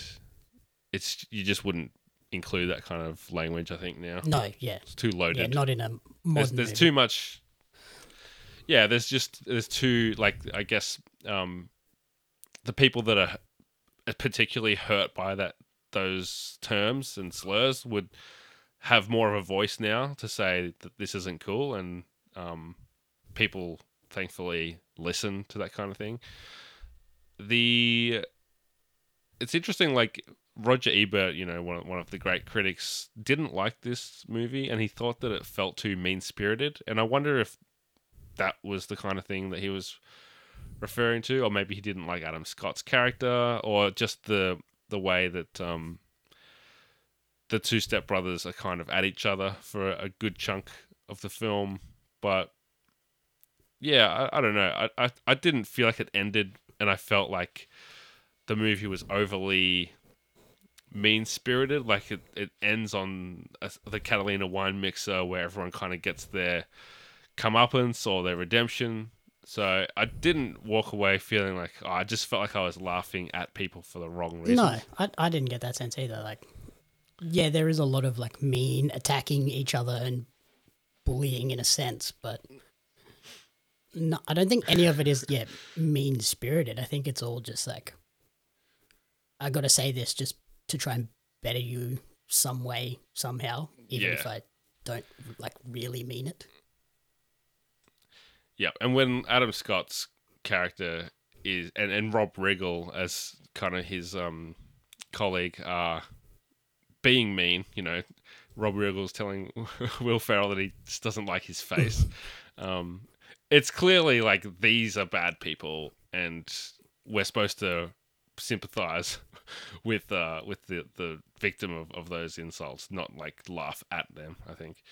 [0.92, 1.90] it's you just wouldn't
[2.30, 3.72] include that kind of language.
[3.72, 5.38] I think now No, yeah, it's too loaded.
[5.40, 6.57] yeah, not in a there's, modern.
[6.57, 6.74] there's movie.
[6.74, 7.42] too much.
[8.66, 11.70] Yeah, there's just there's too like I guess um,
[12.64, 13.38] the people that are
[14.18, 15.55] particularly hurt by that
[15.92, 18.11] those terms and slurs would
[18.80, 22.05] have more of a voice now to say that this isn't cool and
[22.36, 22.74] um,
[23.34, 23.80] people
[24.11, 26.20] thankfully listen to that kind of thing.
[27.40, 28.24] The
[29.41, 30.24] it's interesting, like
[30.57, 34.68] Roger Ebert, you know, one of, one of the great critics, didn't like this movie,
[34.68, 36.80] and he thought that it felt too mean spirited.
[36.86, 37.57] And I wonder if
[38.36, 39.99] that was the kind of thing that he was
[40.80, 44.59] referring to, or maybe he didn't like Adam Scott's character, or just the
[44.89, 45.99] the way that um,
[47.51, 50.70] the two stepbrothers are kind of at each other for a good chunk
[51.09, 51.80] of the film.
[52.20, 52.53] But
[53.80, 54.89] yeah, I, I don't know.
[54.99, 57.68] I, I I didn't feel like it ended, and I felt like
[58.49, 59.92] the movie was overly
[60.92, 61.86] mean spirited.
[61.86, 66.24] Like it, it ends on a, the Catalina wine mixer where everyone kind of gets
[66.24, 66.64] their
[67.36, 69.11] comeuppance or their redemption.
[69.44, 73.30] So I didn't walk away feeling like oh, I just felt like I was laughing
[73.32, 74.57] at people for the wrong reasons.
[74.57, 76.20] No, I, I didn't get that sense either.
[76.22, 76.44] Like,
[77.20, 80.26] yeah, there is a lot of like mean attacking each other and
[81.07, 82.44] bullying in a sense, but
[83.94, 85.44] no, I don't think any of it is yeah
[85.76, 86.78] mean spirited.
[86.78, 87.94] I think it's all just like
[89.41, 90.36] I got to say this just
[90.68, 91.09] to try and
[91.43, 94.43] better you some way somehow, even if I
[94.84, 95.05] don't
[95.39, 96.47] like really mean it.
[98.57, 100.09] Yeah, and when Adam Scott's
[100.43, 101.11] character
[101.45, 104.55] is and, and Rob Riggle as kind of his um
[105.12, 106.03] colleague are
[107.03, 108.03] being mean, you know,
[108.57, 109.51] Rob Riggle's telling
[110.01, 112.05] Will Ferrell that he just doesn't like his face.
[112.59, 113.03] um,
[113.51, 116.53] it's clearly like these are bad people, and
[117.07, 117.91] we're supposed to
[118.39, 119.18] sympathize
[119.84, 124.36] with uh with the the victim of, of those insults, not like laugh at them.
[124.49, 124.82] I think.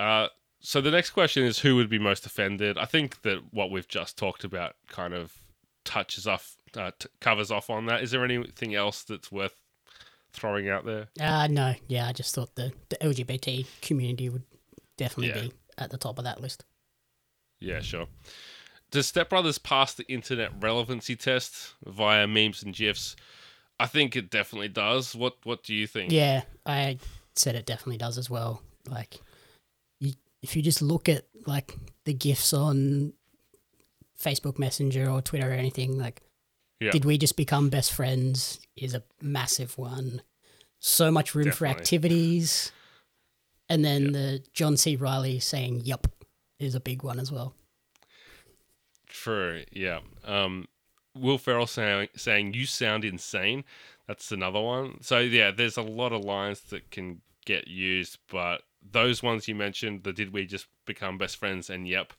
[0.00, 0.28] Uh,
[0.60, 2.78] so the next question is who would be most offended?
[2.78, 5.32] I think that what we've just talked about kind of
[5.84, 8.02] touches off, uh, t- covers off on that.
[8.02, 9.56] Is there anything else that's worth
[10.32, 11.08] throwing out there?
[11.20, 14.42] Uh, no, yeah, I just thought the, the LGBT community would
[14.96, 15.48] definitely Yeah.
[15.48, 16.64] be at the top of that list.
[17.60, 18.06] Yeah, sure.
[18.94, 23.16] Does Step Brothers pass the internet relevancy test via memes and gifs?
[23.80, 25.16] I think it definitely does.
[25.16, 26.12] What What do you think?
[26.12, 26.98] Yeah, I
[27.34, 28.62] said it definitely does as well.
[28.88, 29.18] Like,
[29.98, 33.14] you, if you just look at like the gifs on
[34.16, 36.22] Facebook Messenger or Twitter or anything, like,
[36.78, 36.92] Yeah.
[36.92, 38.60] did we just become best friends?
[38.76, 40.22] Is a massive one.
[40.78, 42.70] So much room for activities,
[43.68, 44.94] and then the John C.
[44.94, 46.06] Reilly saying "Yup"
[46.60, 47.56] is a big one as well.
[49.14, 49.62] True.
[49.70, 50.00] Yeah.
[50.24, 50.66] Um,
[51.14, 53.64] Will Ferrell saying saying you sound insane.
[54.08, 55.00] That's another one.
[55.02, 59.54] So yeah, there's a lot of lines that can get used, but those ones you
[59.54, 61.70] mentioned, the did we just become best friends?
[61.70, 62.12] And yep,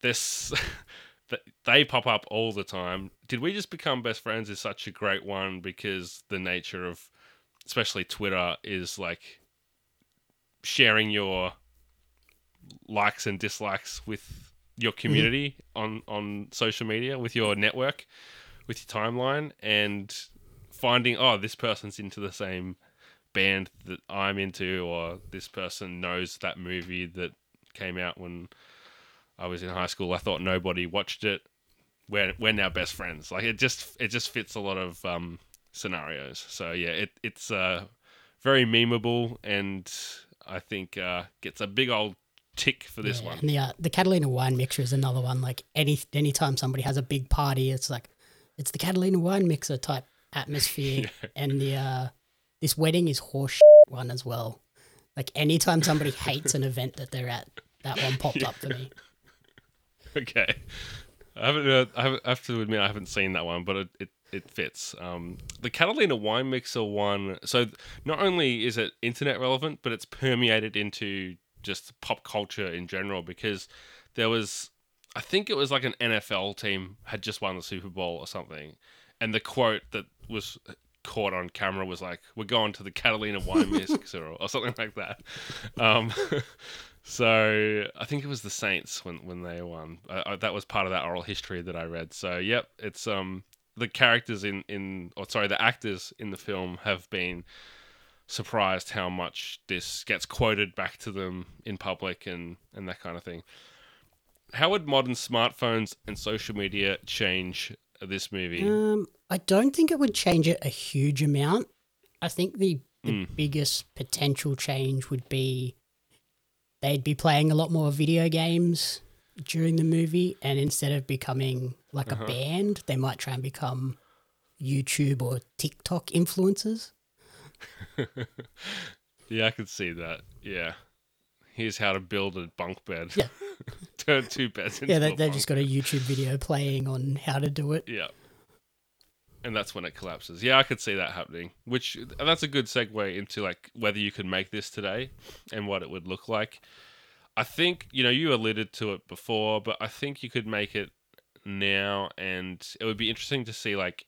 [0.00, 0.54] this
[1.28, 3.10] th- they pop up all the time.
[3.28, 4.48] Did we just become best friends?
[4.48, 7.10] Is such a great one because the nature of,
[7.66, 9.40] especially Twitter, is like
[10.62, 11.52] sharing your
[12.88, 14.45] likes and dislikes with
[14.76, 18.06] your community on on social media with your network
[18.66, 20.14] with your timeline and
[20.70, 22.76] finding oh this person's into the same
[23.32, 27.32] band that I'm into or this person knows that movie that
[27.74, 28.48] came out when
[29.38, 30.14] I was in high school.
[30.14, 31.42] I thought nobody watched it.
[32.08, 33.30] We're we're now best friends.
[33.30, 35.38] Like it just it just fits a lot of um
[35.72, 36.44] scenarios.
[36.48, 37.84] So yeah it it's uh
[38.42, 39.90] very memeable and
[40.46, 42.16] I think uh gets a big old
[42.56, 45.40] tick for this Yeah, one And the uh, the Catalina wine mixer is another one.
[45.40, 48.08] Like any anytime somebody has a big party, it's like
[48.58, 51.10] it's the Catalina wine mixer type atmosphere.
[51.36, 52.08] And the uh,
[52.60, 54.62] this wedding is horse one as well.
[55.16, 57.48] Like anytime somebody hates an event that they're at,
[57.84, 58.90] that one popped up for me.
[60.16, 60.54] Okay.
[61.36, 61.68] I haven't.
[61.68, 64.08] Uh, I, haven't, I have to admit I haven't seen that one, but it it,
[64.32, 64.94] it fits.
[64.98, 67.38] Um, the Catalina wine mixer one.
[67.44, 67.66] So
[68.04, 71.36] not only is it internet relevant, but it's permeated into
[71.66, 73.68] just pop culture in general because
[74.14, 74.70] there was,
[75.14, 78.26] I think it was like an NFL team had just won the Super Bowl or
[78.26, 78.76] something,
[79.20, 80.58] and the quote that was
[81.04, 84.74] caught on camera was like, "We're going to the Catalina wine mixer" or, or something
[84.78, 85.22] like that.
[85.78, 86.12] Um,
[87.08, 89.98] So I think it was the Saints when when they won.
[90.10, 92.12] I, I, that was part of that oral history that I read.
[92.12, 93.44] So yep, it's um
[93.76, 97.44] the characters in in or sorry the actors in the film have been
[98.26, 103.16] surprised how much this gets quoted back to them in public and and that kind
[103.16, 103.42] of thing.
[104.52, 108.62] How would modern smartphones and social media change this movie?
[108.62, 111.68] Um, I don't think it would change it a huge amount.
[112.22, 115.76] I think the, the biggest potential change would be
[116.80, 119.00] they'd be playing a lot more video games
[119.44, 123.98] during the movie, and instead of becoming like a band, they might try and become
[124.62, 126.92] YouTube or TikTok influencers.
[129.28, 130.22] Yeah, I could see that.
[130.42, 130.74] Yeah.
[131.54, 133.10] Here's how to build a bunk bed.
[133.14, 133.28] Yeah.
[133.96, 137.38] turn two beds into Yeah, they, they've just got a YouTube video playing on how
[137.38, 137.84] to do it.
[137.86, 138.08] Yeah.
[139.42, 140.42] And that's when it collapses.
[140.42, 141.52] Yeah, I could see that happening.
[141.64, 145.10] Which that's a good segue into like whether you could make this today
[145.52, 146.60] and what it would look like.
[147.36, 150.74] I think, you know, you alluded to it before, but I think you could make
[150.74, 150.90] it
[151.44, 154.06] now and it would be interesting to see like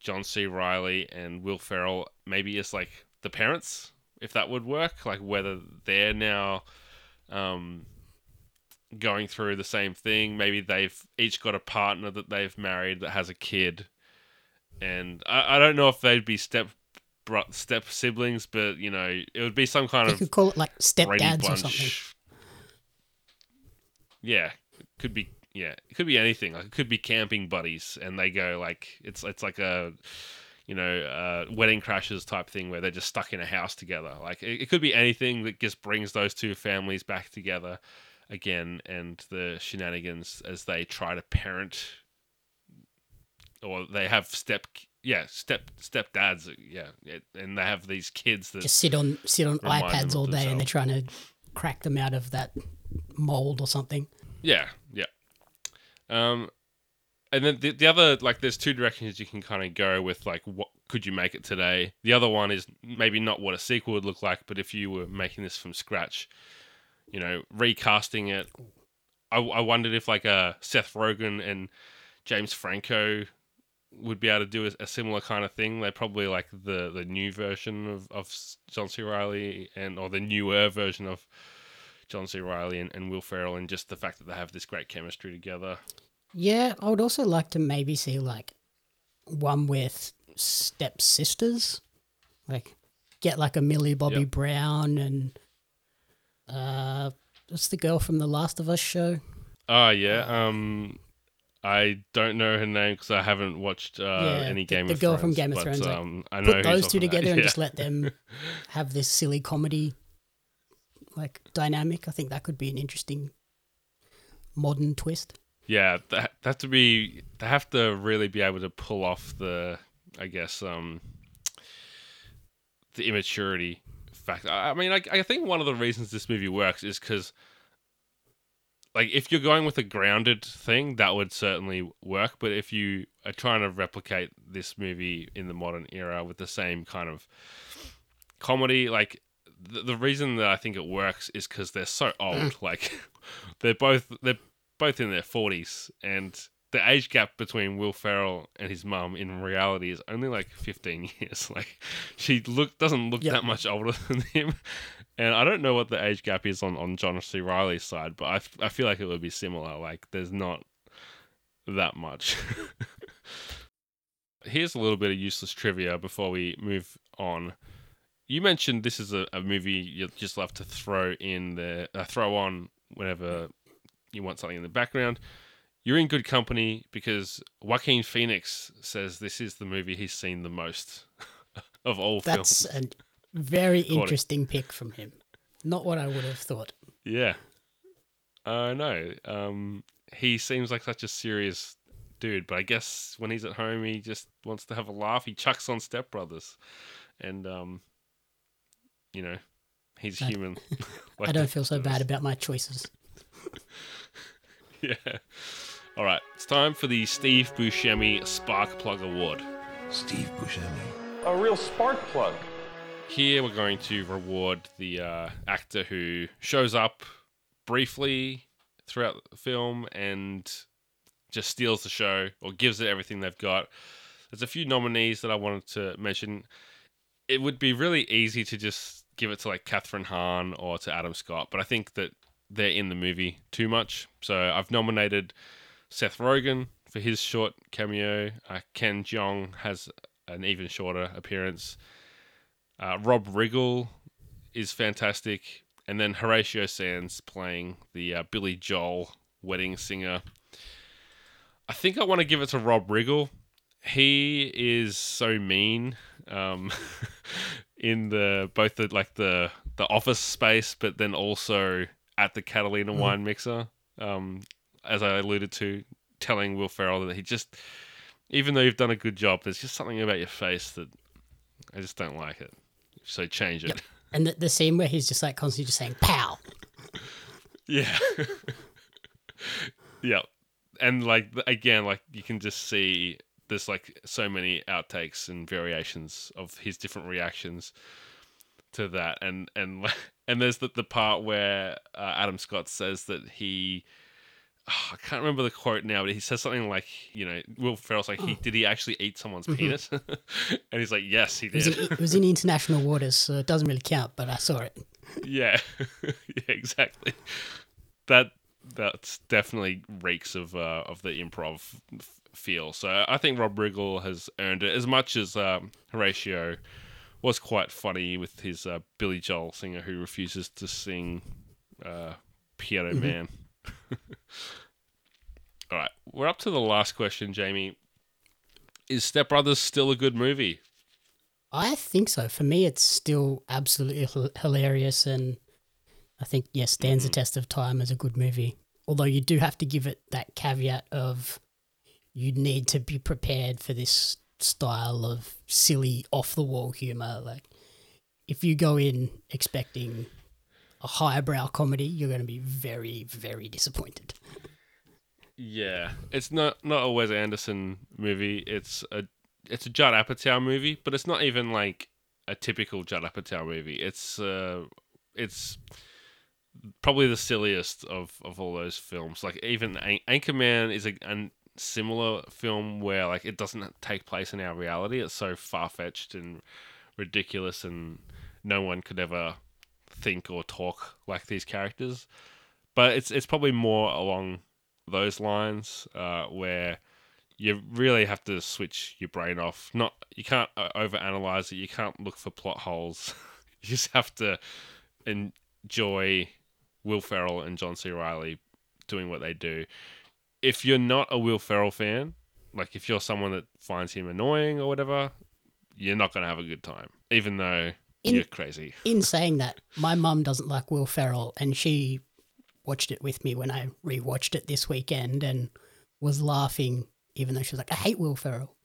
[0.00, 0.46] John C.
[0.46, 5.60] Reilly and Will Ferrell maybe as like the parents, if that would work, like whether
[5.84, 6.64] they're now
[7.30, 7.86] um
[8.98, 10.36] going through the same thing.
[10.36, 13.86] Maybe they've each got a partner that they've married that has a kid,
[14.80, 16.68] and I, I don't know if they'd be step
[17.50, 20.56] step siblings, but you know it would be some kind You of could call it
[20.56, 21.90] like stepdads or something.
[24.22, 25.30] Yeah, it could be.
[25.52, 26.52] Yeah, it could be anything.
[26.52, 29.92] Like it could be camping buddies, and they go like it's it's like a
[30.66, 34.14] you know uh, Wedding Crashers type thing where they're just stuck in a house together.
[34.22, 37.78] Like it, it could be anything that just brings those two families back together
[38.28, 41.84] again, and the shenanigans as they try to parent,
[43.62, 44.66] or they have step
[45.02, 49.18] yeah step step dads yeah, yeah and they have these kids that Just sit on
[49.24, 51.02] sit on iPads all day and they're trying to
[51.54, 52.52] crack them out of that
[53.16, 54.06] mold or something.
[54.42, 55.06] Yeah, yeah.
[56.10, 56.50] Um,
[57.32, 60.26] and then the, the other like, there's two directions you can kind of go with
[60.26, 61.92] like, what could you make it today?
[62.02, 64.90] The other one is maybe not what a sequel would look like, but if you
[64.90, 66.28] were making this from scratch,
[67.12, 68.48] you know, recasting it.
[69.32, 71.68] I, I wondered if like a Seth Rogen and
[72.24, 73.24] James Franco
[73.92, 75.80] would be able to do a, a similar kind of thing.
[75.80, 78.34] They probably like the the new version of of
[78.68, 79.02] John C.
[79.02, 81.26] Reilly and or the newer version of
[82.10, 82.40] John C.
[82.40, 85.32] Reilly and, and Will Ferrell, and just the fact that they have this great chemistry
[85.32, 85.78] together.
[86.34, 88.52] Yeah, I would also like to maybe see like
[89.24, 91.80] one with step sisters,
[92.48, 92.76] like
[93.20, 94.30] get like a Millie Bobby Yep.
[94.30, 95.38] Brown and
[96.48, 97.10] uh,
[97.48, 99.18] what's the girl from the Last of Us show?
[99.68, 100.98] Oh yeah, um,
[101.62, 105.00] I don't know her name because I haven't watched uh, Yeah, any Game the of
[105.00, 105.20] girl Thrones.
[105.20, 107.58] from Game of but, Thrones, like, Um, I know Put those two together and just
[107.58, 108.10] let them
[108.68, 109.94] have this silly comedy
[111.20, 112.08] like dynamic.
[112.08, 113.30] I think that could be an interesting
[114.56, 115.38] modern twist.
[115.66, 119.78] Yeah, that that to be they have to really be able to pull off the
[120.18, 121.00] I guess um
[122.94, 124.46] the immaturity fact.
[124.46, 127.32] I I mean, I, I think one of the reasons this movie works is because
[128.94, 132.38] like if you're going with a grounded thing, that would certainly work.
[132.38, 136.46] But if you are trying to replicate this movie in the modern era with the
[136.46, 137.28] same kind of
[138.38, 139.22] comedy, like
[139.72, 142.36] the, the reason that I think it works is because they're so old.
[142.36, 142.62] Mm.
[142.62, 142.92] like
[143.60, 144.38] they're both they're
[144.78, 146.38] both in their forties, and
[146.72, 151.08] the age gap between Will Ferrell and his mum in reality is only like fifteen
[151.18, 151.50] years.
[151.54, 151.80] Like
[152.16, 153.32] she look doesn't look Yep.
[153.32, 154.54] that much older than him.
[155.18, 157.40] And I don't know what the age gap is on, on John C.
[157.42, 159.76] Reilly's side, but I, f- I feel like it would be similar.
[159.76, 160.62] Like, there's not
[161.66, 162.38] that much.
[164.44, 167.52] Here's a little bit of useless trivia before we move on.
[168.30, 172.04] You mentioned this is a, a movie you just love to throw in the uh,
[172.04, 173.48] throw on whenever
[174.12, 175.18] you want something in the background.
[175.82, 180.48] You're in good company because Joaquin Phoenix says this is the movie he's seen the
[180.48, 181.06] most
[181.84, 182.36] of all things.
[182.36, 182.94] That's films.
[183.34, 185.10] a very interesting pick from him.
[185.64, 186.72] Not what I would have thought.
[187.04, 187.34] Yeah.
[188.46, 189.10] I know.
[189.24, 189.82] Um,
[190.14, 191.74] he seems like such a serious
[192.20, 195.24] dude, but I guess when he's at home, he just wants to have a laugh.
[195.24, 196.56] He chucks on Step Brothers,
[197.20, 197.80] and um,
[199.12, 199.36] you know,
[199.98, 200.56] he's I- human.
[201.20, 201.84] I don't feel so others.
[201.84, 202.86] bad about my choices.
[204.82, 204.94] Yeah.
[205.96, 209.42] All right, it's time for the Steve Buscemi Spark Plug Award.
[209.90, 211.26] Steve Buscemi.
[211.26, 212.32] A real spark plug.
[213.08, 217.02] Here we're going to reward the uh, actor who shows up
[217.66, 218.46] briefly
[218.86, 220.50] throughout the film and
[221.30, 223.68] just steals the show or gives it everything they've got.
[224.30, 226.44] There's a few nominees that I wanted to mention.
[227.28, 230.92] It would be really easy to just give it to like Kathryn Hahn or to
[230.92, 232.12] Adam Scott, but I think that
[232.48, 234.08] they're in the movie too much.
[234.22, 235.34] So I've nominated
[235.90, 238.30] Seth Rogen for his short cameo.
[238.48, 239.90] Uh, Ken Jeong has
[240.26, 241.76] an even shorter appearance.
[242.78, 243.88] Uh, Rob Riggle
[244.54, 249.12] is fantastic, and then Horatio Sanz playing the uh, Billy Joel
[249.42, 250.22] wedding singer.
[251.68, 253.28] I think I want to give it to Rob Riggle.
[253.82, 255.96] He is so mean
[256.30, 256.70] um,
[257.80, 262.92] in the both the like the the office space, but then also at the Catalina
[262.92, 263.68] wine mixer.
[263.98, 264.42] Um,
[264.84, 265.84] as I alluded to,
[266.20, 267.54] telling Will Ferrell that he just,
[268.30, 270.88] even though you've done a good job, there's just something about your face that
[271.74, 272.52] I just don't like it.
[273.04, 273.82] So change it.
[274.12, 276.38] And the, the scene where he's just like constantly just saying "pow."
[277.66, 277.96] Yeah.
[280.02, 280.22] Yeah,
[280.80, 283.18] and like again, like you can just see
[283.50, 287.72] there's like so many outtakes and variations of his different reactions
[288.72, 289.86] to that, and and
[290.28, 293.84] and there's the the part where uh, Adam Scott says that he.
[294.68, 298.08] I can't remember the quote now, but he says something like, you know, Will Ferrell's
[298.08, 299.88] like, he, did he actually eat someone's penis?
[299.90, 300.00] and
[300.70, 301.78] he's like, yes, he It was, did.
[301.78, 304.78] in, it was in international waters, so it doesn't really count, but I saw it.
[305.24, 305.58] yeah,
[306.04, 306.12] yeah,
[306.46, 307.14] exactly.
[308.06, 308.30] That
[308.76, 311.80] that's definitely reeks of uh, of the improv
[312.34, 312.72] feel.
[312.72, 316.56] So I think Rob Riggle has earned it as much as um, Horatio
[317.22, 321.22] was quite funny with his uh, Billy Joel singer who refuses to sing
[321.84, 322.14] uh,
[322.58, 323.28] Piano Man.
[325.70, 327.76] All right, we're up to the last question, Jamie.
[328.88, 330.60] Is Step Brothers still a good movie?
[331.52, 332.28] I think so.
[332.28, 335.36] For me, it's still absolutely hil- hilarious, and
[336.20, 338.56] I think yeah, stands the test of time as a good movie.
[338.88, 341.38] Although you do have to give it that caveat of
[342.14, 347.20] you need to be prepared for this style of silly, off the wall humor.
[347.22, 347.48] Like
[348.28, 350.06] if you go in expecting
[350.80, 354.14] a highbrow comedy, you're going to be very, very disappointed.
[355.36, 358.38] Yeah, it's not not a Wes Anderson movie.
[358.46, 359.04] It's a
[359.48, 361.88] it's a Judd Apatow movie, but it's not even like
[362.28, 363.76] a typical Judd Apatow movie.
[363.76, 364.64] It's uh,
[365.14, 365.56] it's
[366.82, 369.24] probably the silliest of, of all those films.
[369.24, 371.30] Like even An- Anchorman is a, a
[371.60, 375.00] similar film where like it doesn't take place in our reality.
[375.00, 376.40] It's so far fetched and
[376.96, 377.98] ridiculous, and
[378.42, 379.36] no one could ever
[379.88, 382.06] think or talk like these characters.
[382.74, 384.40] But it's it's probably more along
[384.88, 386.78] those lines uh, where
[387.36, 389.70] you really have to switch your brain off.
[389.74, 391.56] Not you can't uh, overanalyze it.
[391.56, 393.14] You can't look for plot holes.
[393.62, 394.38] you just have to
[395.06, 396.28] enjoy
[396.84, 397.90] Will Ferrell and John C.
[397.90, 398.38] Reilly
[398.86, 399.64] doing what they do.
[400.42, 402.14] If you're not a Will Ferrell fan,
[402.54, 405.12] like if you're someone that finds him annoying or whatever,
[405.76, 407.72] you're not gonna have a good time, even though
[408.04, 408.74] In- you're crazy.
[408.84, 412.00] In saying that, my mum doesn't like Will Ferrell, and she
[412.64, 415.50] watched it with me when I rewatched it this weekend and
[416.00, 418.56] was laughing, even though she was like, "I hate Will Ferrell."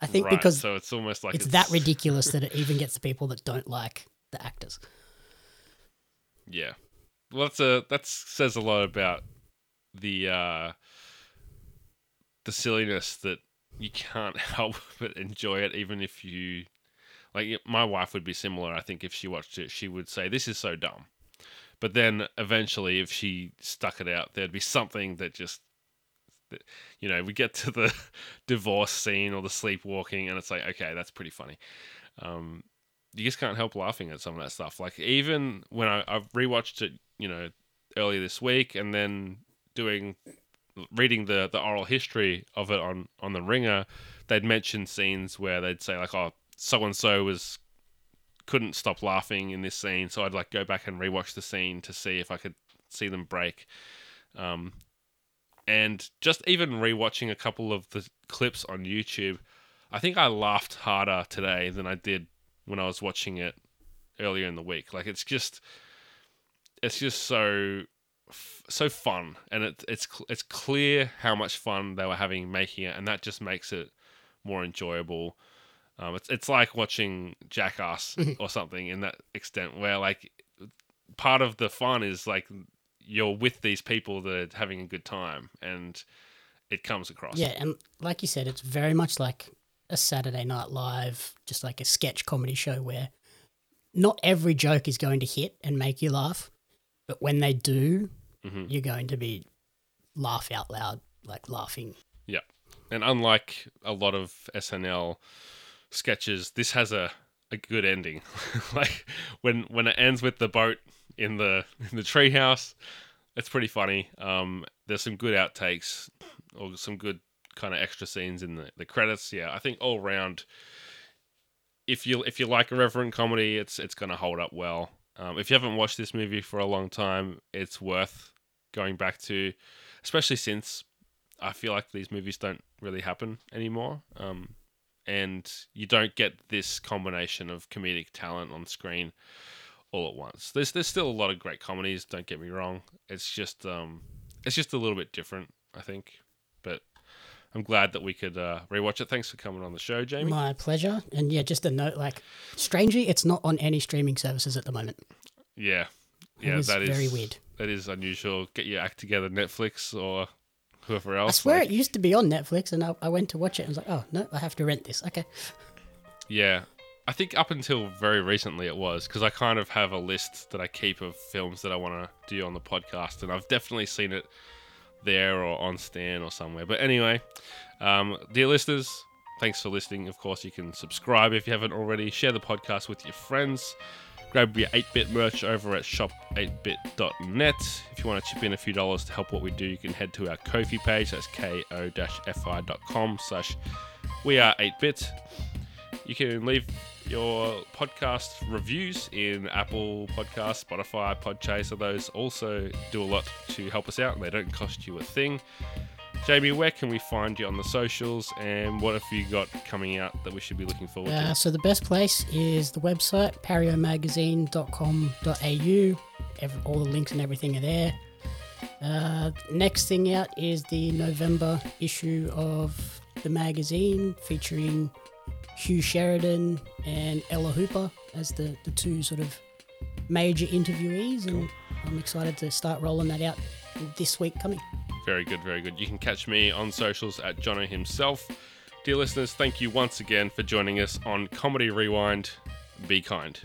[0.00, 2.94] I think Right, because so it's almost like it's, that ridiculous that it even gets
[2.94, 4.78] the people that don't like the actors.
[6.50, 6.72] Yeah.
[7.30, 9.22] Well, that's a that says a lot about
[10.00, 10.72] the uh,
[12.44, 13.38] the silliness that
[13.78, 16.64] you can't help but enjoy it, even if you
[17.34, 17.48] like.
[17.66, 18.72] My wife would be similar.
[18.72, 21.06] I think if she watched it, she would say, "This is so dumb."
[21.80, 25.60] But then eventually, if she stuck it out, there'd be something that just,
[27.00, 27.94] you know, we get to the
[28.46, 31.56] divorce scene or the sleepwalking, and it's like, okay, that's pretty funny.
[32.20, 32.64] Um,
[33.14, 34.80] you just can't help laughing at some of that stuff.
[34.80, 37.50] Like even when I, I've rewatched it, you know,
[37.96, 39.38] earlier this week, and then
[39.78, 40.16] doing
[40.92, 43.86] reading the the oral history of it on on the Ringer,
[44.26, 47.58] they'd mention scenes where they'd say like, oh, so and so was
[48.46, 51.80] couldn't stop laughing in this scene, so I'd like go back and rewatch the scene
[51.82, 52.54] to see if I could
[52.88, 53.66] see them break.
[54.36, 54.72] Um,
[55.66, 59.38] and just even rewatching a couple of the clips on YouTube,
[59.92, 62.26] I think I laughed harder today than I did
[62.64, 63.54] when I was watching it
[64.18, 64.94] earlier in the week.
[64.94, 65.60] Like it's just,
[66.82, 67.82] it's just so,
[68.68, 72.84] so fun, and it, it's cl- it's clear how much fun they were having making
[72.84, 73.90] it, and that just makes it
[74.44, 75.36] more enjoyable.
[75.98, 80.30] Um, it's it's like watching Jackass or something in that extent, where like
[81.16, 82.46] part of the fun is like
[83.00, 86.02] you're with these people that are having a good time, and
[86.70, 87.36] it comes across.
[87.36, 89.50] Yeah, and like you said, it's very much like
[89.90, 93.10] a Saturday Night Live, just like a sketch comedy show where
[93.94, 96.50] not every joke is going to hit and make you laugh,
[97.08, 98.08] but when they do,
[98.44, 98.66] Mhm.
[98.70, 99.46] you're going to be
[100.14, 101.96] laugh out loud, like laughing.
[102.26, 102.40] Yeah.
[102.90, 105.18] And unlike a lot of SNL
[105.90, 107.10] sketches, this has a,
[107.50, 108.22] a good ending.
[108.74, 109.08] like
[109.40, 110.78] when when it ends with the boat
[111.16, 112.74] in the in the treehouse,
[113.36, 114.08] it's pretty funny.
[114.18, 116.08] Um, there's some good outtakes
[116.54, 117.20] or some good
[117.56, 119.32] kind of extra scenes in the, the credits.
[119.32, 120.44] Yeah, I think all round
[121.86, 124.90] if you if you like irreverent comedy, it's it's gonna hold up well.
[125.18, 128.32] Um, if you haven't watched this movie for a long time, it's worth
[128.72, 129.52] going back to,
[130.04, 130.84] especially since
[131.40, 134.02] I feel like these movies don't really happen anymore.
[134.16, 134.54] Um,
[135.06, 139.12] and you don't get this combination of comedic talent on screen
[139.90, 140.52] all at once.
[140.52, 142.04] There's there's still a lot of great comedies.
[142.04, 142.82] Don't get me wrong.
[143.08, 144.02] It's just um,
[144.44, 146.12] it's just a little bit different, I think.
[146.62, 146.82] But
[147.54, 149.08] I'm glad that we could uh, rewatch it.
[149.08, 150.30] Thanks for coming on the show, Jamie.
[150.30, 151.02] My pleasure.
[151.12, 152.22] And yeah, just a note like,
[152.56, 154.98] strangely, it's not on any streaming services at the moment.
[155.56, 155.86] yeah,
[156.40, 157.36] yeah, is that is very weird.
[157.56, 158.46] that is unusual.
[158.54, 160.28] Get your act together, Netflix or
[160.82, 161.38] whoever I else.
[161.38, 163.62] swear like- it used to be on Netflix, and I, I went to watch it
[163.64, 165.02] and was like, oh no, I have to rent this.
[165.06, 165.24] Okay.
[166.28, 166.62] Yeah.
[167.06, 170.50] I think up until very recently it was because I kind of have a list
[170.50, 173.48] that I keep of films that I want to do on the podcast, and I've
[173.48, 174.26] definitely seen it
[175.08, 176.66] there or on Stan or somewhere.
[176.66, 177.20] But anyway,
[177.80, 179.04] um, dear listeners,
[179.40, 180.06] thanks for listening.
[180.06, 182.10] Of course, you can subscribe if you haven't already.
[182.10, 183.74] Share the podcast with your friends.
[184.30, 187.54] Grab your 8-bit merch over at shop8bit.net.
[187.92, 189.78] If you want to chip in a few dollars to help what we do, you
[189.78, 191.12] can head to our Ko-fi page.
[191.12, 193.56] That's ko-fi.com slash
[194.26, 195.10] we are 8-bit.
[196.04, 196.66] You can leave
[197.08, 201.78] your podcast reviews in Apple Podcasts, Spotify, Podchaser.
[201.78, 205.02] Those also do a lot to help us out, and they don't cost you a
[205.02, 205.40] thing.
[206.26, 209.98] Jamie, where can we find you on the socials, and what have you got coming
[209.98, 211.34] out that we should be looking forward Uh, to?
[211.34, 216.00] so the best place is the website pariomagazine.com.au.
[216.40, 217.92] Every, all the links and everything are there.
[218.82, 224.90] Uh, next thing out is the November issue of the magazine featuring
[225.58, 229.36] Hugh Sheridan and Ella Hooper as the, the two sort of
[230.08, 231.48] major interviewees, and
[231.84, 233.36] I'm excited to start rolling that out
[233.96, 234.60] this week coming.
[235.04, 235.78] Very good, very good.
[235.78, 238.28] You can catch me on socials at Jono himself.
[238.84, 242.30] Dear listeners, thank you once again for joining us on Comedy Rewind.
[242.86, 243.38] Be kind.